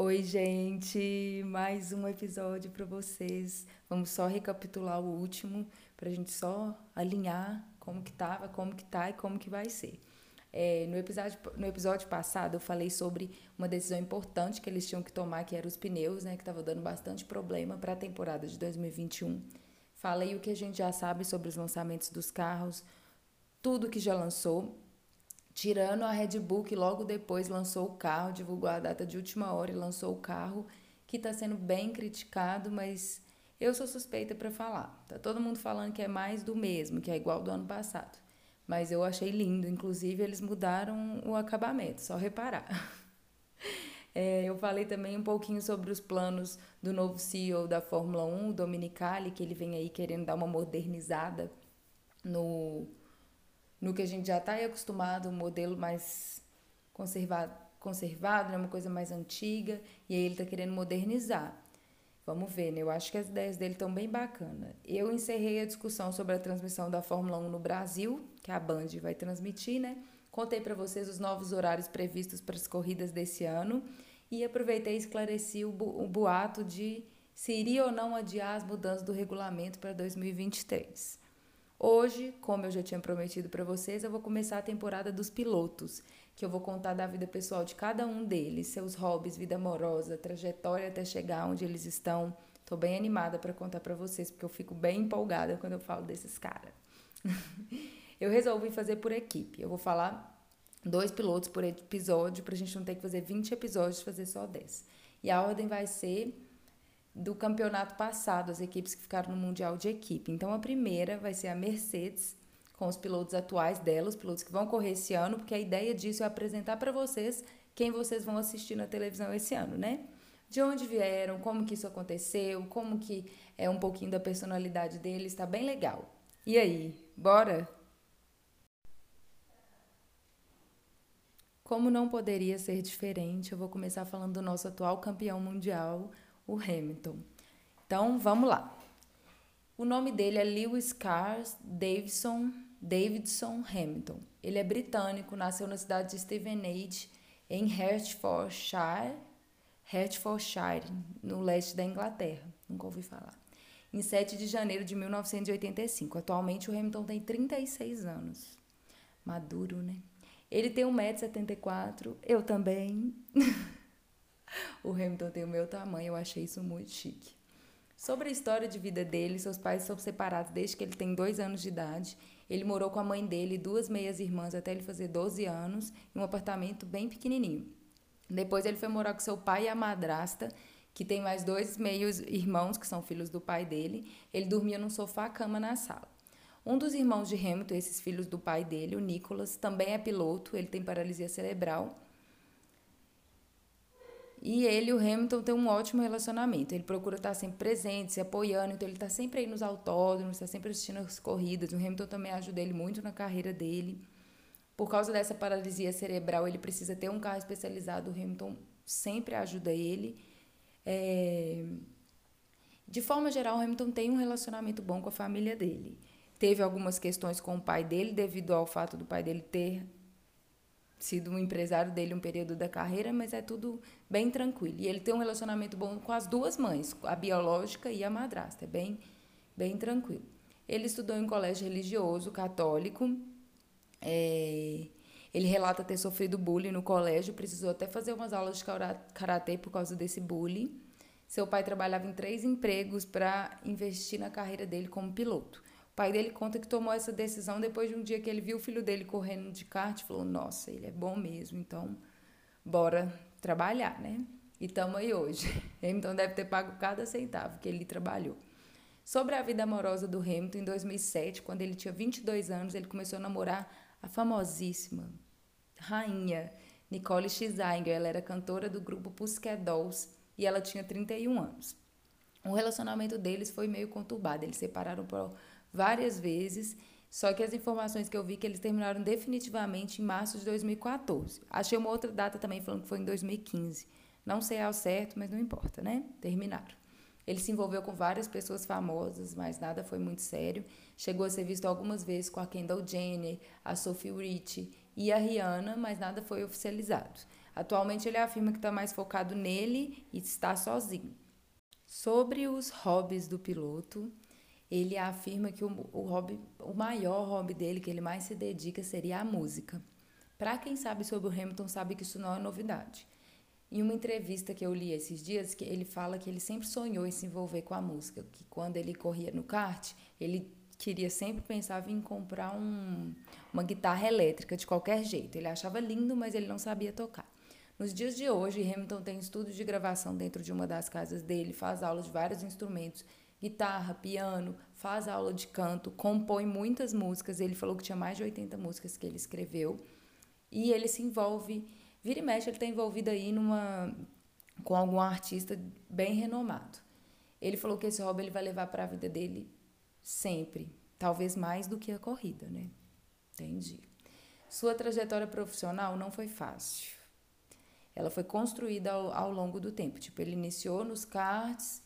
Oi, 0.00 0.22
gente, 0.22 1.42
mais 1.44 1.92
um 1.92 2.06
episódio 2.06 2.70
para 2.70 2.84
vocês. 2.84 3.66
Vamos 3.90 4.10
só 4.10 4.28
recapitular 4.28 5.00
o 5.00 5.18
último 5.18 5.66
para 5.96 6.08
a 6.08 6.12
gente 6.12 6.30
só 6.30 6.78
alinhar 6.94 7.68
como 7.80 8.00
que 8.00 8.12
tava, 8.12 8.46
como 8.48 8.76
que 8.76 8.84
tá 8.84 9.10
e 9.10 9.14
como 9.14 9.40
que 9.40 9.50
vai 9.50 9.68
ser. 9.68 9.98
É, 10.52 10.86
no, 10.86 10.96
episódio, 10.96 11.36
no 11.56 11.66
episódio 11.66 12.06
passado 12.06 12.54
eu 12.54 12.60
falei 12.60 12.90
sobre 12.90 13.32
uma 13.58 13.66
decisão 13.66 13.98
importante 13.98 14.60
que 14.60 14.70
eles 14.70 14.86
tinham 14.86 15.02
que 15.02 15.12
tomar, 15.12 15.42
que 15.42 15.56
eram 15.56 15.66
os 15.66 15.76
pneus, 15.76 16.22
né, 16.22 16.36
que 16.36 16.42
estava 16.42 16.62
dando 16.62 16.80
bastante 16.80 17.24
problema 17.24 17.76
para 17.76 17.94
a 17.94 17.96
temporada 17.96 18.46
de 18.46 18.56
2021. 18.56 19.42
Falei 19.94 20.36
o 20.36 20.38
que 20.38 20.50
a 20.50 20.56
gente 20.56 20.78
já 20.78 20.92
sabe 20.92 21.24
sobre 21.24 21.48
os 21.48 21.56
lançamentos 21.56 22.10
dos 22.10 22.30
carros, 22.30 22.84
tudo 23.60 23.90
que 23.90 23.98
já 23.98 24.14
lançou, 24.14 24.78
tirando 25.58 26.04
a 26.04 26.12
Red 26.12 26.38
Bull 26.38 26.62
que 26.62 26.76
logo 26.76 27.02
depois 27.02 27.48
lançou 27.48 27.86
o 27.88 27.96
carro, 27.96 28.32
divulgou 28.32 28.70
a 28.70 28.78
data 28.78 29.04
de 29.04 29.16
última 29.16 29.52
hora 29.52 29.72
e 29.72 29.74
lançou 29.74 30.14
o 30.14 30.20
carro, 30.20 30.64
que 31.04 31.16
está 31.16 31.32
sendo 31.34 31.56
bem 31.56 31.92
criticado, 31.92 32.70
mas 32.70 33.20
eu 33.58 33.74
sou 33.74 33.84
suspeita 33.84 34.36
para 34.36 34.52
falar. 34.52 35.04
Tá 35.08 35.18
todo 35.18 35.40
mundo 35.40 35.58
falando 35.58 35.92
que 35.92 36.00
é 36.00 36.06
mais 36.06 36.44
do 36.44 36.54
mesmo, 36.54 37.00
que 37.00 37.10
é 37.10 37.16
igual 37.16 37.42
do 37.42 37.50
ano 37.50 37.66
passado. 37.66 38.16
Mas 38.68 38.92
eu 38.92 39.02
achei 39.02 39.30
lindo, 39.32 39.66
inclusive 39.66 40.22
eles 40.22 40.40
mudaram 40.40 41.20
o 41.26 41.34
acabamento, 41.34 42.02
só 42.02 42.16
reparar. 42.16 42.66
É, 44.14 44.42
eu 44.42 44.56
falei 44.56 44.84
também 44.84 45.16
um 45.16 45.22
pouquinho 45.22 45.62
sobre 45.62 45.92
os 45.92 46.00
planos 46.00 46.58
do 46.82 46.92
novo 46.92 47.18
CEO 47.20 47.68
da 47.68 47.80
Fórmula 47.80 48.24
1, 48.24 48.48
o 48.48 48.52
Dominicali, 48.52 49.30
que 49.30 49.44
ele 49.44 49.54
vem 49.54 49.76
aí 49.76 49.88
querendo 49.88 50.24
dar 50.24 50.34
uma 50.34 50.46
modernizada 50.46 51.52
no, 52.24 52.88
no 53.80 53.94
que 53.94 54.02
a 54.02 54.06
gente 54.06 54.26
já 54.26 54.38
está 54.38 54.54
acostumado, 54.54 55.28
um 55.28 55.32
modelo 55.32 55.76
mais 55.76 56.42
conservado, 56.92 57.54
conservado, 57.78 58.50
né, 58.50 58.56
uma 58.56 58.68
coisa 58.68 58.90
mais 58.90 59.12
antiga, 59.12 59.80
e 60.08 60.14
aí 60.14 60.22
ele 60.22 60.34
está 60.34 60.44
querendo 60.44 60.72
modernizar. 60.72 61.56
Vamos 62.26 62.52
ver, 62.52 62.72
né? 62.72 62.82
Eu 62.82 62.90
acho 62.90 63.10
que 63.10 63.16
as 63.16 63.26
ideias 63.26 63.56
dele 63.56 63.72
estão 63.72 63.90
bem 63.90 64.06
bacanas. 64.06 64.74
Eu 64.84 65.10
encerrei 65.10 65.60
a 65.60 65.64
discussão 65.64 66.12
sobre 66.12 66.34
a 66.34 66.38
transmissão 66.38 66.90
da 66.90 67.00
Fórmula 67.00 67.38
1 67.38 67.48
no 67.48 67.58
Brasil, 67.58 68.22
que 68.42 68.52
a 68.52 68.60
Band 68.60 68.88
vai 69.00 69.14
transmitir, 69.14 69.80
né? 69.80 69.96
Contei 70.30 70.60
para 70.60 70.74
vocês 70.74 71.08
os 71.08 71.18
novos 71.18 71.52
horários 71.52 71.88
previstos 71.88 72.40
para 72.40 72.54
as 72.54 72.66
corridas 72.66 73.10
desse 73.10 73.44
ano 73.46 73.82
e 74.30 74.44
aproveitei 74.44 74.94
e 74.94 74.98
esclareci 74.98 75.64
o, 75.64 75.72
bu 75.72 76.02
o 76.02 76.06
boato 76.06 76.62
de 76.62 77.02
se 77.34 77.52
iria 77.52 77.86
ou 77.86 77.92
não 77.92 78.14
adiar 78.14 78.56
as 78.56 78.64
mudanças 78.64 79.02
do 79.02 79.12
regulamento 79.12 79.78
para 79.78 79.94
2023. 79.94 81.18
Hoje, 81.80 82.34
como 82.40 82.66
eu 82.66 82.70
já 82.72 82.82
tinha 82.82 82.98
prometido 82.98 83.48
para 83.48 83.62
vocês, 83.62 84.02
eu 84.02 84.10
vou 84.10 84.20
começar 84.20 84.58
a 84.58 84.62
temporada 84.62 85.12
dos 85.12 85.30
pilotos, 85.30 86.02
que 86.34 86.44
eu 86.44 86.48
vou 86.48 86.60
contar 86.60 86.92
da 86.92 87.06
vida 87.06 87.24
pessoal 87.24 87.64
de 87.64 87.76
cada 87.76 88.04
um 88.04 88.24
deles, 88.24 88.66
seus 88.66 88.96
hobbies, 88.96 89.36
vida 89.36 89.54
amorosa, 89.54 90.16
trajetória 90.18 90.88
até 90.88 91.04
chegar 91.04 91.46
onde 91.46 91.64
eles 91.64 91.84
estão. 91.84 92.36
Tô 92.66 92.76
bem 92.76 92.96
animada 92.96 93.38
para 93.38 93.52
contar 93.52 93.78
para 93.78 93.94
vocês, 93.94 94.28
porque 94.28 94.44
eu 94.44 94.48
fico 94.48 94.74
bem 94.74 95.02
empolgada 95.02 95.56
quando 95.56 95.74
eu 95.74 95.78
falo 95.78 96.04
desses 96.04 96.36
caras. 96.36 96.72
eu 98.20 98.28
resolvi 98.28 98.70
fazer 98.70 98.96
por 98.96 99.12
equipe. 99.12 99.62
Eu 99.62 99.68
vou 99.68 99.78
falar 99.78 100.36
dois 100.84 101.12
pilotos 101.12 101.48
por 101.48 101.62
episódio, 101.62 102.42
pra 102.42 102.56
gente 102.56 102.76
não 102.76 102.84
ter 102.84 102.96
que 102.96 103.02
fazer 103.02 103.20
20 103.20 103.52
episódios, 103.52 104.02
fazer 104.02 104.26
só 104.26 104.46
10. 104.46 104.84
E 105.22 105.30
a 105.30 105.40
ordem 105.40 105.68
vai 105.68 105.86
ser 105.86 106.36
do 107.18 107.34
campeonato 107.34 107.96
passado, 107.96 108.50
as 108.50 108.60
equipes 108.60 108.94
que 108.94 109.02
ficaram 109.02 109.30
no 109.30 109.36
Mundial 109.36 109.76
de 109.76 109.88
Equipe. 109.88 110.30
Então, 110.30 110.52
a 110.52 110.58
primeira 110.58 111.18
vai 111.18 111.34
ser 111.34 111.48
a 111.48 111.54
Mercedes, 111.54 112.36
com 112.76 112.86
os 112.86 112.96
pilotos 112.96 113.34
atuais 113.34 113.80
dela, 113.80 114.08
os 114.08 114.16
pilotos 114.16 114.44
que 114.44 114.52
vão 114.52 114.66
correr 114.66 114.92
esse 114.92 115.12
ano, 115.12 115.36
porque 115.36 115.54
a 115.54 115.58
ideia 115.58 115.92
disso 115.94 116.22
é 116.22 116.26
apresentar 116.26 116.76
para 116.76 116.92
vocês 116.92 117.44
quem 117.74 117.90
vocês 117.90 118.24
vão 118.24 118.36
assistir 118.36 118.76
na 118.76 118.86
televisão 118.86 119.34
esse 119.34 119.54
ano, 119.54 119.76
né? 119.76 120.06
De 120.48 120.62
onde 120.62 120.86
vieram, 120.86 121.40
como 121.40 121.64
que 121.66 121.74
isso 121.74 121.86
aconteceu, 121.86 122.64
como 122.66 122.98
que 122.98 123.30
é 123.56 123.68
um 123.68 123.78
pouquinho 123.78 124.10
da 124.10 124.20
personalidade 124.20 124.98
deles, 124.98 125.34
tá 125.34 125.44
bem 125.44 125.64
legal. 125.64 126.08
E 126.46 126.56
aí, 126.56 126.94
bora? 127.16 127.68
Como 131.64 131.90
não 131.90 132.08
poderia 132.08 132.58
ser 132.58 132.80
diferente, 132.80 133.52
eu 133.52 133.58
vou 133.58 133.68
começar 133.68 134.04
falando 134.06 134.34
do 134.34 134.42
nosso 134.42 134.66
atual 134.66 134.98
campeão 134.98 135.38
mundial, 135.38 136.10
o 136.48 136.56
Hamilton. 136.56 137.18
Então, 137.86 138.18
vamos 138.18 138.48
lá. 138.48 138.76
O 139.76 139.84
nome 139.84 140.10
dele 140.10 140.38
é 140.38 140.44
Lewis 140.44 140.92
Carr 140.92 141.44
Davidson, 141.62 142.50
Davidson 142.80 143.62
Hamilton. 143.68 144.18
Ele 144.42 144.58
é 144.58 144.64
britânico, 144.64 145.36
nasceu 145.36 145.68
na 145.68 145.76
cidade 145.76 146.10
de 146.10 146.20
Stevenage, 146.20 147.08
em 147.48 147.66
Hertfordshire, 147.66 149.16
Hertfordshire, 149.84 150.84
no 151.22 151.40
leste 151.40 151.76
da 151.76 151.84
Inglaterra. 151.84 152.52
Nunca 152.68 152.86
ouvi 152.86 153.02
falar. 153.02 153.38
Em 153.92 154.02
7 154.02 154.36
de 154.36 154.46
janeiro 154.46 154.84
de 154.84 154.94
1985. 154.94 156.18
Atualmente 156.18 156.70
o 156.70 156.76
Hamilton 156.76 157.04
tem 157.04 157.20
36 157.20 158.04
anos. 158.04 158.58
Maduro, 159.24 159.82
né? 159.82 159.96
Ele 160.50 160.70
tem 160.70 160.84
1,74m, 160.84 162.16
eu 162.22 162.42
também. 162.42 163.14
o 164.82 164.92
Hamilton 164.92 165.30
tem 165.30 165.44
o 165.44 165.48
meu 165.48 165.66
tamanho, 165.66 166.08
eu 166.08 166.16
achei 166.16 166.44
isso 166.44 166.62
muito 166.62 166.90
chique. 166.90 167.38
Sobre 167.98 168.28
a 168.28 168.32
história 168.32 168.68
de 168.68 168.78
vida 168.78 169.04
dele, 169.04 169.40
seus 169.40 169.58
pais 169.58 169.82
são 169.82 169.98
separados 169.98 170.52
desde 170.52 170.76
que 170.76 170.84
ele 170.84 170.94
tem 170.94 171.16
dois 171.16 171.40
anos 171.40 171.60
de 171.60 171.68
idade. 171.68 172.16
Ele 172.48 172.62
morou 172.62 172.90
com 172.90 173.00
a 173.00 173.04
mãe 173.04 173.26
dele 173.26 173.56
e 173.56 173.58
duas 173.58 173.88
meias-irmãs 173.88 174.54
até 174.54 174.70
ele 174.70 174.84
fazer 174.84 175.08
12 175.08 175.44
anos, 175.46 175.92
em 176.14 176.20
um 176.20 176.22
apartamento 176.22 176.86
bem 176.86 177.08
pequenininho. 177.08 177.66
Depois 178.30 178.64
ele 178.64 178.76
foi 178.76 178.88
morar 178.88 179.14
com 179.14 179.20
seu 179.20 179.36
pai 179.36 179.64
e 179.64 179.68
a 179.68 179.74
madrasta, 179.74 180.48
que 180.94 181.04
tem 181.04 181.20
mais 181.20 181.42
dois 181.42 181.76
meios-irmãos, 181.76 182.78
que 182.78 182.86
são 182.86 183.02
filhos 183.02 183.30
do 183.30 183.40
pai 183.40 183.66
dele. 183.66 184.08
Ele 184.32 184.46
dormia 184.46 184.78
num 184.78 184.90
sofá-cama 184.90 185.58
na 185.58 185.74
sala. 185.74 186.08
Um 186.64 186.78
dos 186.78 186.94
irmãos 186.94 187.28
de 187.28 187.34
Hamilton, 187.34 187.74
esses 187.74 188.00
filhos 188.00 188.28
do 188.28 188.38
pai 188.38 188.64
dele, 188.64 188.94
o 188.94 189.00
Nicholas, 189.00 189.56
também 189.56 189.88
é 189.88 189.98
piloto, 189.98 190.56
ele 190.56 190.68
tem 190.68 190.82
paralisia 190.84 191.28
cerebral 191.28 191.98
e 194.40 194.64
ele 194.64 194.92
o 194.92 194.98
Hamilton 194.98 195.42
têm 195.42 195.54
um 195.54 195.66
ótimo 195.66 196.02
relacionamento. 196.02 196.74
Ele 196.74 196.84
procura 196.84 197.16
estar 197.16 197.34
sempre 197.34 197.58
presente, 197.58 198.12
se 198.12 198.20
apoiando, 198.20 198.74
então 198.74 198.86
ele 198.86 198.96
está 198.96 199.08
sempre 199.08 199.40
aí 199.40 199.46
nos 199.46 199.62
autódromos, 199.62 200.36
está 200.36 200.46
sempre 200.46 200.70
assistindo 200.70 200.98
as 200.98 201.18
corridas. 201.18 201.72
O 201.72 201.76
Hamilton 201.76 202.06
também 202.06 202.32
ajuda 202.32 202.60
ele 202.60 202.72
muito 202.72 203.02
na 203.02 203.12
carreira 203.12 203.52
dele. 203.52 204.00
Por 204.76 204.88
causa 204.88 205.12
dessa 205.12 205.34
paralisia 205.34 205.92
cerebral, 205.92 206.46
ele 206.46 206.58
precisa 206.58 206.94
ter 206.94 207.10
um 207.10 207.18
carro 207.18 207.38
especializado. 207.38 208.10
O 208.10 208.12
Hamilton 208.12 208.56
sempre 208.86 209.34
ajuda 209.34 209.72
ele. 209.72 210.18
É... 210.86 211.64
De 212.86 213.02
forma 213.02 213.30
geral, 213.30 213.58
o 213.58 213.60
Hamilton 213.60 213.90
tem 213.90 214.10
um 214.10 214.16
relacionamento 214.16 214.80
bom 214.80 215.02
com 215.02 215.08
a 215.08 215.12
família 215.12 215.56
dele. 215.56 215.98
Teve 216.38 216.62
algumas 216.62 216.98
questões 216.98 217.40
com 217.40 217.56
o 217.56 217.60
pai 217.60 217.82
dele, 217.82 218.12
devido 218.12 218.54
ao 218.54 218.66
fato 218.66 218.96
do 218.96 219.04
pai 219.04 219.22
dele 219.22 219.42
ter 219.42 219.82
sido 220.98 221.30
um 221.30 221.38
empresário 221.38 221.92
dele 221.92 222.14
um 222.14 222.20
período 222.20 222.56
da 222.56 222.68
carreira, 222.68 223.12
mas 223.12 223.32
é 223.32 223.40
tudo 223.40 223.80
bem 224.08 224.30
tranquilo. 224.30 224.76
E 224.78 224.86
ele 224.86 225.00
tem 225.00 225.14
um 225.14 225.18
relacionamento 225.18 225.76
bom 225.76 225.98
com 225.98 226.12
as 226.12 226.26
duas 226.26 226.56
mães, 226.56 226.96
a 227.02 227.14
biológica 227.14 227.90
e 227.90 228.02
a 228.02 228.10
madrasta, 228.10 228.64
é 228.64 228.68
bem, 228.68 228.98
bem 229.56 229.76
tranquilo. 229.76 230.24
Ele 230.68 230.86
estudou 230.86 231.16
em 231.16 231.26
colégio 231.26 231.66
religioso 231.66 232.30
católico. 232.30 233.16
É, 234.00 234.86
ele 235.32 235.46
relata 235.46 235.84
ter 235.84 235.96
sofrido 235.96 236.36
bullying 236.36 236.72
no 236.72 236.82
colégio, 236.82 237.34
precisou 237.34 237.70
até 237.70 237.86
fazer 237.86 238.12
umas 238.12 238.32
aulas 238.32 238.58
de 238.58 238.64
karatê 239.14 239.56
por 239.56 239.70
causa 239.70 239.94
desse 239.94 240.20
bullying. 240.20 240.80
Seu 241.26 241.46
pai 241.46 241.62
trabalhava 241.62 242.06
em 242.06 242.12
três 242.12 242.44
empregos 242.44 243.04
para 243.04 243.58
investir 243.64 244.18
na 244.18 244.30
carreira 244.30 244.66
dele 244.66 244.88
como 244.88 245.12
piloto 245.12 245.62
pai 245.98 246.12
dele 246.12 246.30
conta 246.30 246.60
que 246.60 246.68
tomou 246.68 246.92
essa 246.92 247.10
decisão 247.10 247.60
depois 247.60 247.88
de 247.88 247.96
um 247.96 248.04
dia 248.04 248.20
que 248.20 248.30
ele 248.30 248.40
viu 248.40 248.58
o 248.58 248.60
filho 248.60 248.84
dele 248.84 249.04
correndo 249.04 249.50
de 249.50 249.64
kart 249.64 250.00
e 250.00 250.04
falou: 250.04 250.24
Nossa, 250.24 250.70
ele 250.70 250.86
é 250.86 250.92
bom 250.92 251.16
mesmo, 251.16 251.58
então 251.58 251.98
bora 252.64 253.12
trabalhar, 253.40 254.00
né? 254.00 254.24
E 254.60 254.66
estamos 254.66 254.94
aí 254.94 255.12
hoje. 255.12 255.48
Hamilton 255.82 256.14
deve 256.14 256.34
ter 256.34 256.44
pago 256.44 256.78
cada 256.78 257.04
centavo 257.04 257.58
que 257.58 257.68
ele 257.68 257.84
trabalhou. 257.84 258.38
Sobre 259.04 259.34
a 259.34 259.42
vida 259.42 259.64
amorosa 259.64 260.06
do 260.06 260.20
Hamilton, 260.20 260.58
em 260.58 260.64
2007, 260.64 261.42
quando 261.42 261.62
ele 261.62 261.74
tinha 261.74 261.92
22 261.92 262.48
anos, 262.48 262.76
ele 262.76 262.86
começou 262.86 263.16
a 263.16 263.20
namorar 263.20 263.68
a 264.00 264.06
famosíssima 264.06 265.10
rainha 265.78 266.52
Nicole 266.88 267.28
Scherzinger. 267.28 267.96
Ela 267.96 268.06
era 268.06 268.22
cantora 268.22 268.70
do 268.70 268.80
grupo 268.80 269.10
Pussycat 269.10 269.60
Dolls 269.60 270.10
e 270.36 270.46
ela 270.46 270.60
tinha 270.60 270.84
31 270.84 271.40
anos. 271.40 271.76
O 272.44 272.54
relacionamento 272.54 273.18
deles 273.18 273.50
foi 273.50 273.66
meio 273.66 273.88
conturbado. 273.88 274.44
Eles 274.44 274.58
separaram 274.58 275.04
por 275.04 275.34
várias 275.72 276.18
vezes. 276.18 276.76
Só 277.10 277.32
que 277.32 277.42
as 277.42 277.54
informações 277.54 278.08
que 278.08 278.16
eu 278.16 278.24
vi 278.24 278.36
que 278.36 278.46
eles 278.46 278.60
terminaram 278.60 279.02
definitivamente 279.02 280.02
em 280.02 280.04
março 280.04 280.38
de 280.38 280.44
2014. 280.44 281.40
Achei 281.48 281.78
uma 281.78 281.88
outra 281.88 282.12
data 282.12 282.38
também 282.38 282.60
falando 282.60 282.82
que 282.82 282.88
foi 282.88 282.98
em 282.98 283.04
2015. 283.04 283.86
Não 284.26 284.42
sei 284.42 284.60
ao 284.60 284.72
certo, 284.72 285.18
mas 285.18 285.30
não 285.30 285.38
importa, 285.38 285.80
né? 285.80 286.04
Terminaram. 286.20 286.76
Ele 287.26 287.40
se 287.40 287.52
envolveu 287.52 287.82
com 287.82 287.94
várias 287.94 288.26
pessoas 288.26 288.64
famosas, 288.64 289.34
mas 289.34 289.58
nada 289.58 289.84
foi 289.84 289.98
muito 289.98 290.22
sério. 290.22 290.64
Chegou 290.96 291.26
a 291.26 291.30
ser 291.30 291.44
visto 291.44 291.66
algumas 291.66 292.02
vezes 292.02 292.30
com 292.30 292.40
a 292.40 292.46
Kendall 292.46 292.86
Jenner, 292.86 293.38
a 293.62 293.76
Sophie 293.76 294.12
Rich 294.12 294.72
e 294.96 295.12
a 295.12 295.18
Rihanna, 295.18 295.76
mas 295.76 295.98
nada 295.98 296.22
foi 296.22 296.42
oficializado. 296.42 297.20
Atualmente 297.54 298.08
ele 298.08 298.16
afirma 298.16 298.50
que 298.50 298.58
está 298.58 298.72
mais 298.72 298.92
focado 298.92 299.34
nele 299.34 300.06
e 300.12 300.18
está 300.18 300.56
sozinho. 300.56 301.14
Sobre 301.84 302.48
os 302.48 302.70
hobbies 302.70 303.28
do 303.28 303.38
piloto, 303.38 304.12
ele 304.70 304.96
afirma 304.96 305.50
que 305.50 305.64
o, 305.64 305.88
o, 305.92 306.02
hobby, 306.02 306.38
o 306.58 306.74
maior 306.74 307.26
hobby 307.26 307.54
dele, 307.54 307.80
que 307.80 307.90
ele 307.90 308.00
mais 308.00 308.24
se 308.24 308.34
dedica, 308.34 308.82
seria 308.82 309.20
a 309.20 309.24
música. 309.24 309.82
Para 310.36 310.56
quem 310.58 310.76
sabe 310.76 311.04
sobre 311.04 311.28
o 311.28 311.32
Hamilton, 311.32 311.68
sabe 311.68 311.94
que 311.94 312.02
isso 312.02 312.18
não 312.18 312.34
é 312.34 312.38
novidade. 312.38 313.06
Em 313.70 313.82
uma 313.82 313.92
entrevista 313.92 314.54
que 314.54 314.64
eu 314.64 314.74
li 314.74 314.92
esses 314.92 315.22
dias, 315.22 315.54
que 315.54 315.64
ele 315.64 315.84
fala 315.84 316.18
que 316.18 316.30
ele 316.30 316.40
sempre 316.40 316.66
sonhou 316.66 317.06
em 317.06 317.10
se 317.10 317.26
envolver 317.26 317.62
com 317.62 317.74
a 317.74 317.82
música, 317.82 318.24
que 318.32 318.44
quando 318.44 318.76
ele 318.76 318.94
corria 318.94 319.30
no 319.32 319.42
kart, 319.42 319.92
ele 320.20 320.50
queria 320.78 321.10
sempre 321.10 321.42
pensava 321.42 321.90
em 321.90 322.00
comprar 322.00 322.56
um, 322.56 323.12
uma 323.52 323.62
guitarra 323.62 324.06
elétrica 324.06 324.56
de 324.56 324.66
qualquer 324.66 325.04
jeito. 325.04 325.36
Ele 325.36 325.48
achava 325.48 325.80
lindo, 325.80 326.14
mas 326.14 326.34
ele 326.34 326.46
não 326.46 326.58
sabia 326.58 326.92
tocar. 326.92 327.28
Nos 327.78 327.92
dias 327.92 328.16
de 328.16 328.28
hoje, 328.30 328.62
Hamilton 328.62 329.02
tem 329.02 329.18
estúdio 329.18 329.52
de 329.52 329.64
gravação 329.64 330.16
dentro 330.16 330.42
de 330.42 330.52
uma 330.52 330.66
das 330.66 330.88
casas 330.88 331.22
dele, 331.22 331.52
faz 331.52 331.82
aula 331.82 332.02
de 332.02 332.10
vários 332.10 332.42
instrumentos, 332.42 333.04
guitarra, 333.40 333.94
piano, 333.94 334.56
faz 334.74 335.08
aula 335.08 335.32
de 335.32 335.46
canto, 335.48 335.90
compõe 335.90 336.46
muitas 336.46 336.92
músicas. 336.92 337.40
Ele 337.40 337.54
falou 337.54 337.76
que 337.76 337.82
tinha 337.82 337.96
mais 337.96 338.16
de 338.16 338.22
80 338.22 338.56
músicas 338.56 338.96
que 338.96 339.06
ele 339.06 339.16
escreveu. 339.16 339.78
E 340.50 340.72
ele 340.72 340.88
se 340.88 341.02
envolve, 341.02 341.68
vira 342.02 342.18
e 342.18 342.22
mexe, 342.22 342.48
ele 342.48 342.56
está 342.56 342.66
envolvido 342.66 343.10
aí 343.10 343.32
numa 343.32 343.94
com 344.64 344.74
algum 344.74 345.00
artista 345.00 345.58
bem 345.88 346.14
renomado. 346.14 346.78
Ele 347.40 347.56
falou 347.56 347.78
que 347.78 347.86
esse 347.86 348.02
hobby 348.02 348.24
ele 348.24 348.30
vai 348.30 348.42
levar 348.42 348.66
para 348.66 348.84
a 348.84 348.86
vida 348.86 349.08
dele 349.08 349.48
sempre, 350.02 350.74
talvez 350.98 351.36
mais 351.36 351.66
do 351.68 351.78
que 351.78 351.92
a 351.92 351.98
corrida, 351.98 352.48
né? 352.48 352.70
Entendi. 353.32 353.80
Sua 354.48 354.74
trajetória 354.74 355.26
profissional 355.26 355.96
não 355.96 356.10
foi 356.10 356.26
fácil 356.26 356.98
ela 357.98 358.10
foi 358.10 358.22
construída 358.22 358.92
ao, 358.92 359.12
ao 359.12 359.32
longo 359.32 359.58
do 359.58 359.72
tempo. 359.72 359.98
Tipo, 359.98 360.22
ele 360.22 360.30
iniciou 360.30 360.84
nos 360.84 361.04
karts, 361.04 361.82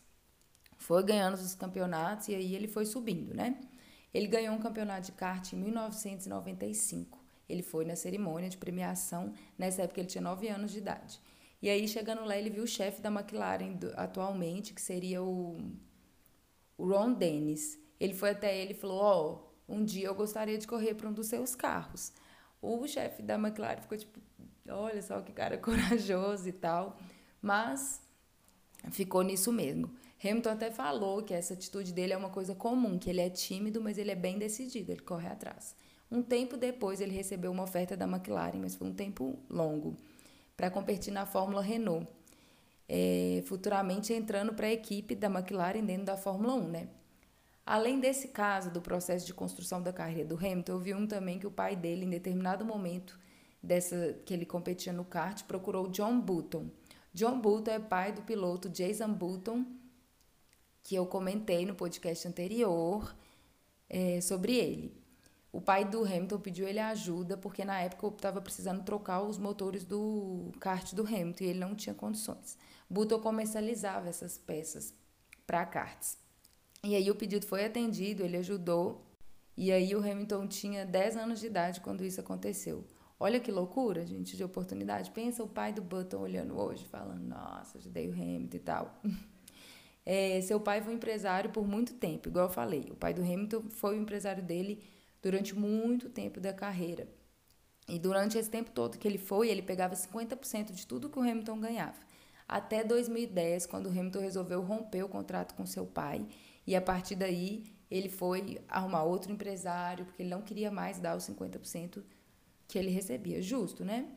foi 0.83 1.03
ganhando 1.05 1.35
os 1.35 1.55
campeonatos 1.55 2.29
e 2.29 2.35
aí 2.35 2.55
ele 2.55 2.69
foi 2.69 2.85
subindo, 2.85 3.35
né? 3.35 3.59
Ele 4.13 4.27
ganhou 4.27 4.55
um 4.55 4.59
campeonato 4.59 5.07
de 5.07 5.13
kart 5.13 5.53
em 5.53 5.57
1995. 5.57 7.19
Ele 7.49 7.63
foi 7.63 7.85
na 7.85 7.97
cerimônia 7.97 8.49
de 8.49 8.57
premiação, 8.57 9.33
nessa 9.57 9.83
época 9.83 10.01
ele 10.01 10.09
tinha 10.09 10.23
9 10.23 10.49
anos 10.49 10.73
de 10.73 10.79
idade. 10.79 11.21
E 11.61 11.71
aí, 11.71 11.87
chegando 11.87 12.25
lá, 12.25 12.37
ele 12.37 12.51
viu 12.51 12.65
o 12.65 12.67
chefe 12.67 13.01
da 13.01 13.09
McLaren 13.09 13.75
do, 13.75 13.93
atualmente, 13.95 14.75
que 14.75 14.83
seria 14.83 15.23
o, 15.23 15.57
o 16.77 16.89
Ron 16.89 17.13
Dennis. 17.13 17.79
Ele 18.01 18.15
foi 18.15 18.31
até 18.31 18.57
ele 18.57 18.73
e 18.73 18.75
falou: 18.75 18.99
Ó, 19.01 19.39
oh, 19.69 19.75
um 19.75 19.85
dia 19.85 20.09
eu 20.09 20.15
gostaria 20.15 20.59
de 20.59 20.67
correr 20.67 20.95
para 20.95 21.09
um 21.09 21.13
dos 21.13 21.29
seus 21.29 21.55
carros. 21.55 22.13
O 22.61 22.87
chefe 22.89 23.23
da 23.23 23.35
McLaren 23.35 23.81
ficou 23.81 23.97
tipo: 23.97 24.21
olha 24.69 25.01
só 25.01 25.21
que 25.21 25.33
cara 25.33 25.57
corajoso 25.59 26.49
e 26.49 26.53
tal. 26.53 26.99
Mas 27.41 28.03
ficou 28.91 29.23
nisso 29.23 29.53
mesmo. 29.53 29.89
Hamilton 30.25 30.51
até 30.51 30.71
falou 30.71 31.23
que 31.23 31.35
essa 31.35 31.55
atitude 31.55 31.93
dele 31.93 32.13
é 32.13 32.17
uma 32.17 32.31
coisa 32.31 32.55
comum, 32.55 32.99
que 32.99 33.11
ele 33.11 33.21
é 33.21 33.29
tímido, 33.29 33.81
mas 33.81 33.99
ele 33.99 34.11
é 34.11 34.15
bem 34.15 34.39
decidido, 34.39 34.93
ele 34.93 35.01
corre 35.01 35.27
atrás. 35.27 35.75
Um 36.11 36.23
tempo 36.23 36.57
depois, 36.57 37.01
ele 37.01 37.13
recebeu 37.13 37.51
uma 37.51 37.65
oferta 37.65 37.97
da 37.97 38.07
McLaren, 38.07 38.59
mas 38.59 38.75
foi 38.77 38.87
um 38.87 38.95
tempo 38.95 39.39
longo, 39.51 39.97
para 40.57 40.71
competir 40.71 41.13
na 41.13 41.27
Fórmula 41.27 41.63
Renault. 41.63 42.07
É, 42.89 43.43
futuramente 43.47 44.13
entrando 44.13 44.53
para 44.53 44.67
a 44.67 44.73
equipe 44.73 45.15
da 45.15 45.29
McLaren 45.29 45.83
dentro 45.83 46.05
da 46.05 46.17
Fórmula 46.17 46.55
1, 46.55 46.69
né? 46.69 46.89
Além 47.65 47.99
desse 47.99 48.29
caso 48.29 48.71
do 48.71 48.83
processo 48.83 49.25
de 49.25 49.33
construção 49.33 49.81
da 49.81 49.93
carreira 49.93 50.29
do 50.29 50.37
Hamilton, 50.37 50.73
eu 50.73 50.79
vi 50.79 50.95
um 50.95 51.07
também 51.07 51.39
que 51.39 51.47
o 51.47 51.51
pai 51.51 51.75
dele, 51.75 52.05
em 52.05 52.11
determinado 52.11 52.65
momento, 52.65 53.19
dessa 53.63 54.19
que 54.27 54.35
ele 54.35 54.45
competia 54.45 54.93
no 54.93 55.05
kart, 55.05 55.43
procurou 55.45 55.89
John 55.89 56.21
Button. 56.21 56.69
John 57.15 57.41
Button 57.41 57.71
é 57.71 57.79
pai 57.79 58.13
do 58.13 58.23
piloto 58.23 58.69
Jason 58.69 59.13
Button, 59.13 59.65
que 60.83 60.95
eu 60.95 61.07
comentei 61.07 61.65
no 61.65 61.75
podcast 61.75 62.27
anterior 62.27 63.15
é, 63.89 64.21
sobre 64.21 64.57
ele. 64.57 65.03
O 65.53 65.61
pai 65.61 65.85
do 65.85 66.03
Hamilton 66.03 66.41
pediu 66.41 66.67
ele 66.67 66.79
ajuda 66.79 67.37
porque 67.37 67.63
na 67.65 67.79
época 67.81 68.07
eu 68.07 68.11
estava 68.11 68.41
precisando 68.41 68.83
trocar 68.83 69.23
os 69.23 69.37
motores 69.37 69.85
do 69.85 70.51
kart 70.59 70.95
do 70.95 71.03
Hamilton 71.03 71.45
e 71.45 71.47
ele 71.49 71.59
não 71.59 71.75
tinha 71.75 71.95
condições. 71.95 72.57
Button 72.89 73.21
comercializava 73.21 74.09
essas 74.09 74.39
peças 74.39 74.95
para 75.47 75.67
karts. 75.67 76.19
E 76.83 76.97
aí 76.97 77.11
o 77.11 77.15
pedido 77.15 77.47
foi 77.47 77.65
atendido, 77.65 78.25
ele 78.25 78.39
ajudou. 78.39 79.07
E 79.55 79.71
aí 79.71 79.95
o 79.95 79.99
Hamilton 79.99 80.49
tinha 80.49 80.87
10 80.87 81.17
anos 81.19 81.41
de 81.41 81.47
idade 81.47 81.81
quando 81.83 82.03
isso 82.03 82.21
aconteceu. 82.21 82.87
Olha 83.21 83.39
que 83.39 83.53
loucura, 83.53 84.07
gente, 84.07 84.37
de 84.37 84.43
oportunidade. 84.43 85.11
Pensa 85.11 85.45
o 85.45 85.49
pai 85.49 85.73
do 85.73 85.83
Button 85.83 86.19
olhando 86.19 86.59
hoje, 86.59 86.85
falando, 86.87 87.23
nossa, 87.23 87.79
ajudei 87.79 88.09
o 88.09 88.13
Hamilton 88.13 88.57
e 88.57 88.61
tal. 88.61 89.01
É, 90.05 90.41
seu 90.41 90.59
pai 90.61 90.83
foi 90.83 90.95
empresário 90.95 91.51
por 91.51 91.67
muito 91.67 91.95
tempo, 91.95 92.29
igual 92.29 92.47
eu 92.47 92.53
falei. 92.53 92.89
O 92.91 92.97
pai 92.97 93.15
do 93.15 93.23
Hamilton 93.23 93.65
foi 93.71 93.97
o 93.97 94.03
empresário 94.03 94.43
dele 94.43 94.83
durante 95.23 95.55
muito 95.55 96.09
tempo 96.09 96.41
da 96.41 96.53
carreira. 96.53 97.07
E 97.89 97.99
durante 97.99 98.39
esse 98.39 98.51
tempo 98.51 98.71
todo 98.71 98.99
que 98.99 99.07
ele 99.07 99.19
foi, 99.19 99.49
ele 99.49 99.63
pegava 99.63 99.95
50% 99.95 100.73
de 100.73 100.87
tudo 100.87 101.09
que 101.09 101.19
o 101.19 101.23
Hamilton 101.23 101.61
ganhava. 101.61 101.99
Até 102.49 102.85
2010, 102.85 103.67
quando 103.67 103.87
o 103.87 103.91
Hamilton 103.91 104.21
resolveu 104.21 104.61
romper 104.61 105.03
o 105.03 105.09
contrato 105.09 105.55
com 105.55 105.65
seu 105.65 105.87
pai. 105.87 106.27
E 106.67 106.77
a 106.77 106.81
partir 106.81 107.17
daí, 107.17 107.65
ele 107.91 108.09
foi 108.09 108.61
arrumar 108.69 109.05
outro 109.05 109.33
empresário, 109.33 110.05
porque 110.05 110.23
ele 110.23 110.31
não 110.31 110.43
queria 110.43 110.71
mais 110.71 110.99
dar 110.99 111.17
os 111.17 111.29
50% 111.29 112.03
que 112.69 112.79
ele 112.79 112.91
recebia. 112.91 113.43
Justo, 113.43 113.85
né? 113.85 114.09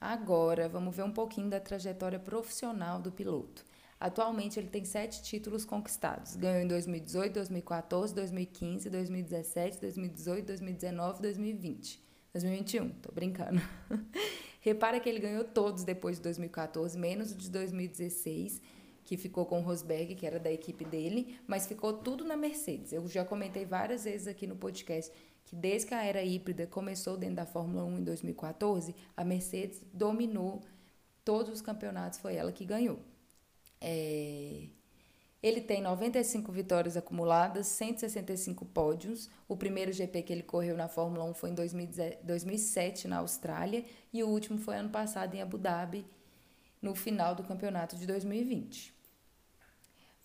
Agora, 0.00 0.68
vamos 0.68 0.94
ver 0.94 1.02
um 1.04 1.12
pouquinho 1.12 1.48
da 1.48 1.58
trajetória 1.58 2.18
profissional 2.18 3.00
do 3.00 3.10
piloto. 3.10 3.64
Atualmente, 3.98 4.60
ele 4.60 4.68
tem 4.68 4.84
sete 4.84 5.22
títulos 5.22 5.64
conquistados. 5.64 6.36
Ganhou 6.36 6.62
em 6.62 6.68
2018, 6.68 7.32
2014, 7.32 8.14
2015, 8.14 8.90
2017, 8.90 9.80
2018, 9.80 10.46
2019 10.46 11.22
2020. 11.22 12.06
2021, 12.32 12.90
tô 12.90 13.10
brincando. 13.10 13.60
Repara 14.60 15.00
que 15.00 15.08
ele 15.08 15.20
ganhou 15.20 15.44
todos 15.44 15.82
depois 15.82 16.16
de 16.16 16.24
2014, 16.24 16.98
menos 16.98 17.32
o 17.32 17.34
de 17.36 17.48
2016, 17.48 18.60
que 19.04 19.16
ficou 19.16 19.46
com 19.46 19.60
o 19.60 19.62
Rosberg, 19.62 20.14
que 20.14 20.26
era 20.26 20.38
da 20.38 20.52
equipe 20.52 20.84
dele, 20.84 21.38
mas 21.46 21.66
ficou 21.66 21.94
tudo 21.94 22.24
na 22.24 22.36
Mercedes. 22.36 22.92
Eu 22.92 23.06
já 23.08 23.24
comentei 23.24 23.64
várias 23.64 24.04
vezes 24.04 24.26
aqui 24.26 24.46
no 24.46 24.56
podcast 24.56 25.10
que 25.46 25.54
desde 25.54 25.86
que 25.86 25.94
a 25.94 26.04
era 26.04 26.22
híbrida 26.22 26.66
começou 26.66 27.16
dentro 27.16 27.36
da 27.36 27.46
Fórmula 27.46 27.84
1 27.84 27.98
em 27.98 28.04
2014, 28.04 28.94
a 29.16 29.24
Mercedes 29.24 29.80
dominou 29.92 30.62
todos 31.24 31.52
os 31.52 31.62
campeonatos, 31.62 32.18
foi 32.18 32.34
ela 32.34 32.52
que 32.52 32.64
ganhou. 32.64 32.98
É... 33.80 34.64
Ele 35.42 35.60
tem 35.60 35.80
95 35.80 36.50
vitórias 36.50 36.96
acumuladas, 36.96 37.68
165 37.68 38.64
pódios. 38.64 39.30
O 39.46 39.56
primeiro 39.56 39.92
GP 39.92 40.22
que 40.22 40.32
ele 40.32 40.42
correu 40.42 40.76
na 40.76 40.88
Fórmula 40.88 41.24
1 41.24 41.34
foi 41.34 41.50
em 41.50 41.54
2007 41.54 43.06
na 43.06 43.18
Austrália 43.18 43.84
e 44.12 44.24
o 44.24 44.28
último 44.28 44.58
foi 44.58 44.76
ano 44.76 44.88
passado 44.88 45.34
em 45.34 45.42
Abu 45.42 45.58
Dhabi, 45.58 46.04
no 46.82 46.96
final 46.96 47.36
do 47.36 47.44
campeonato 47.44 47.96
de 47.96 48.06
2020. 48.06 48.95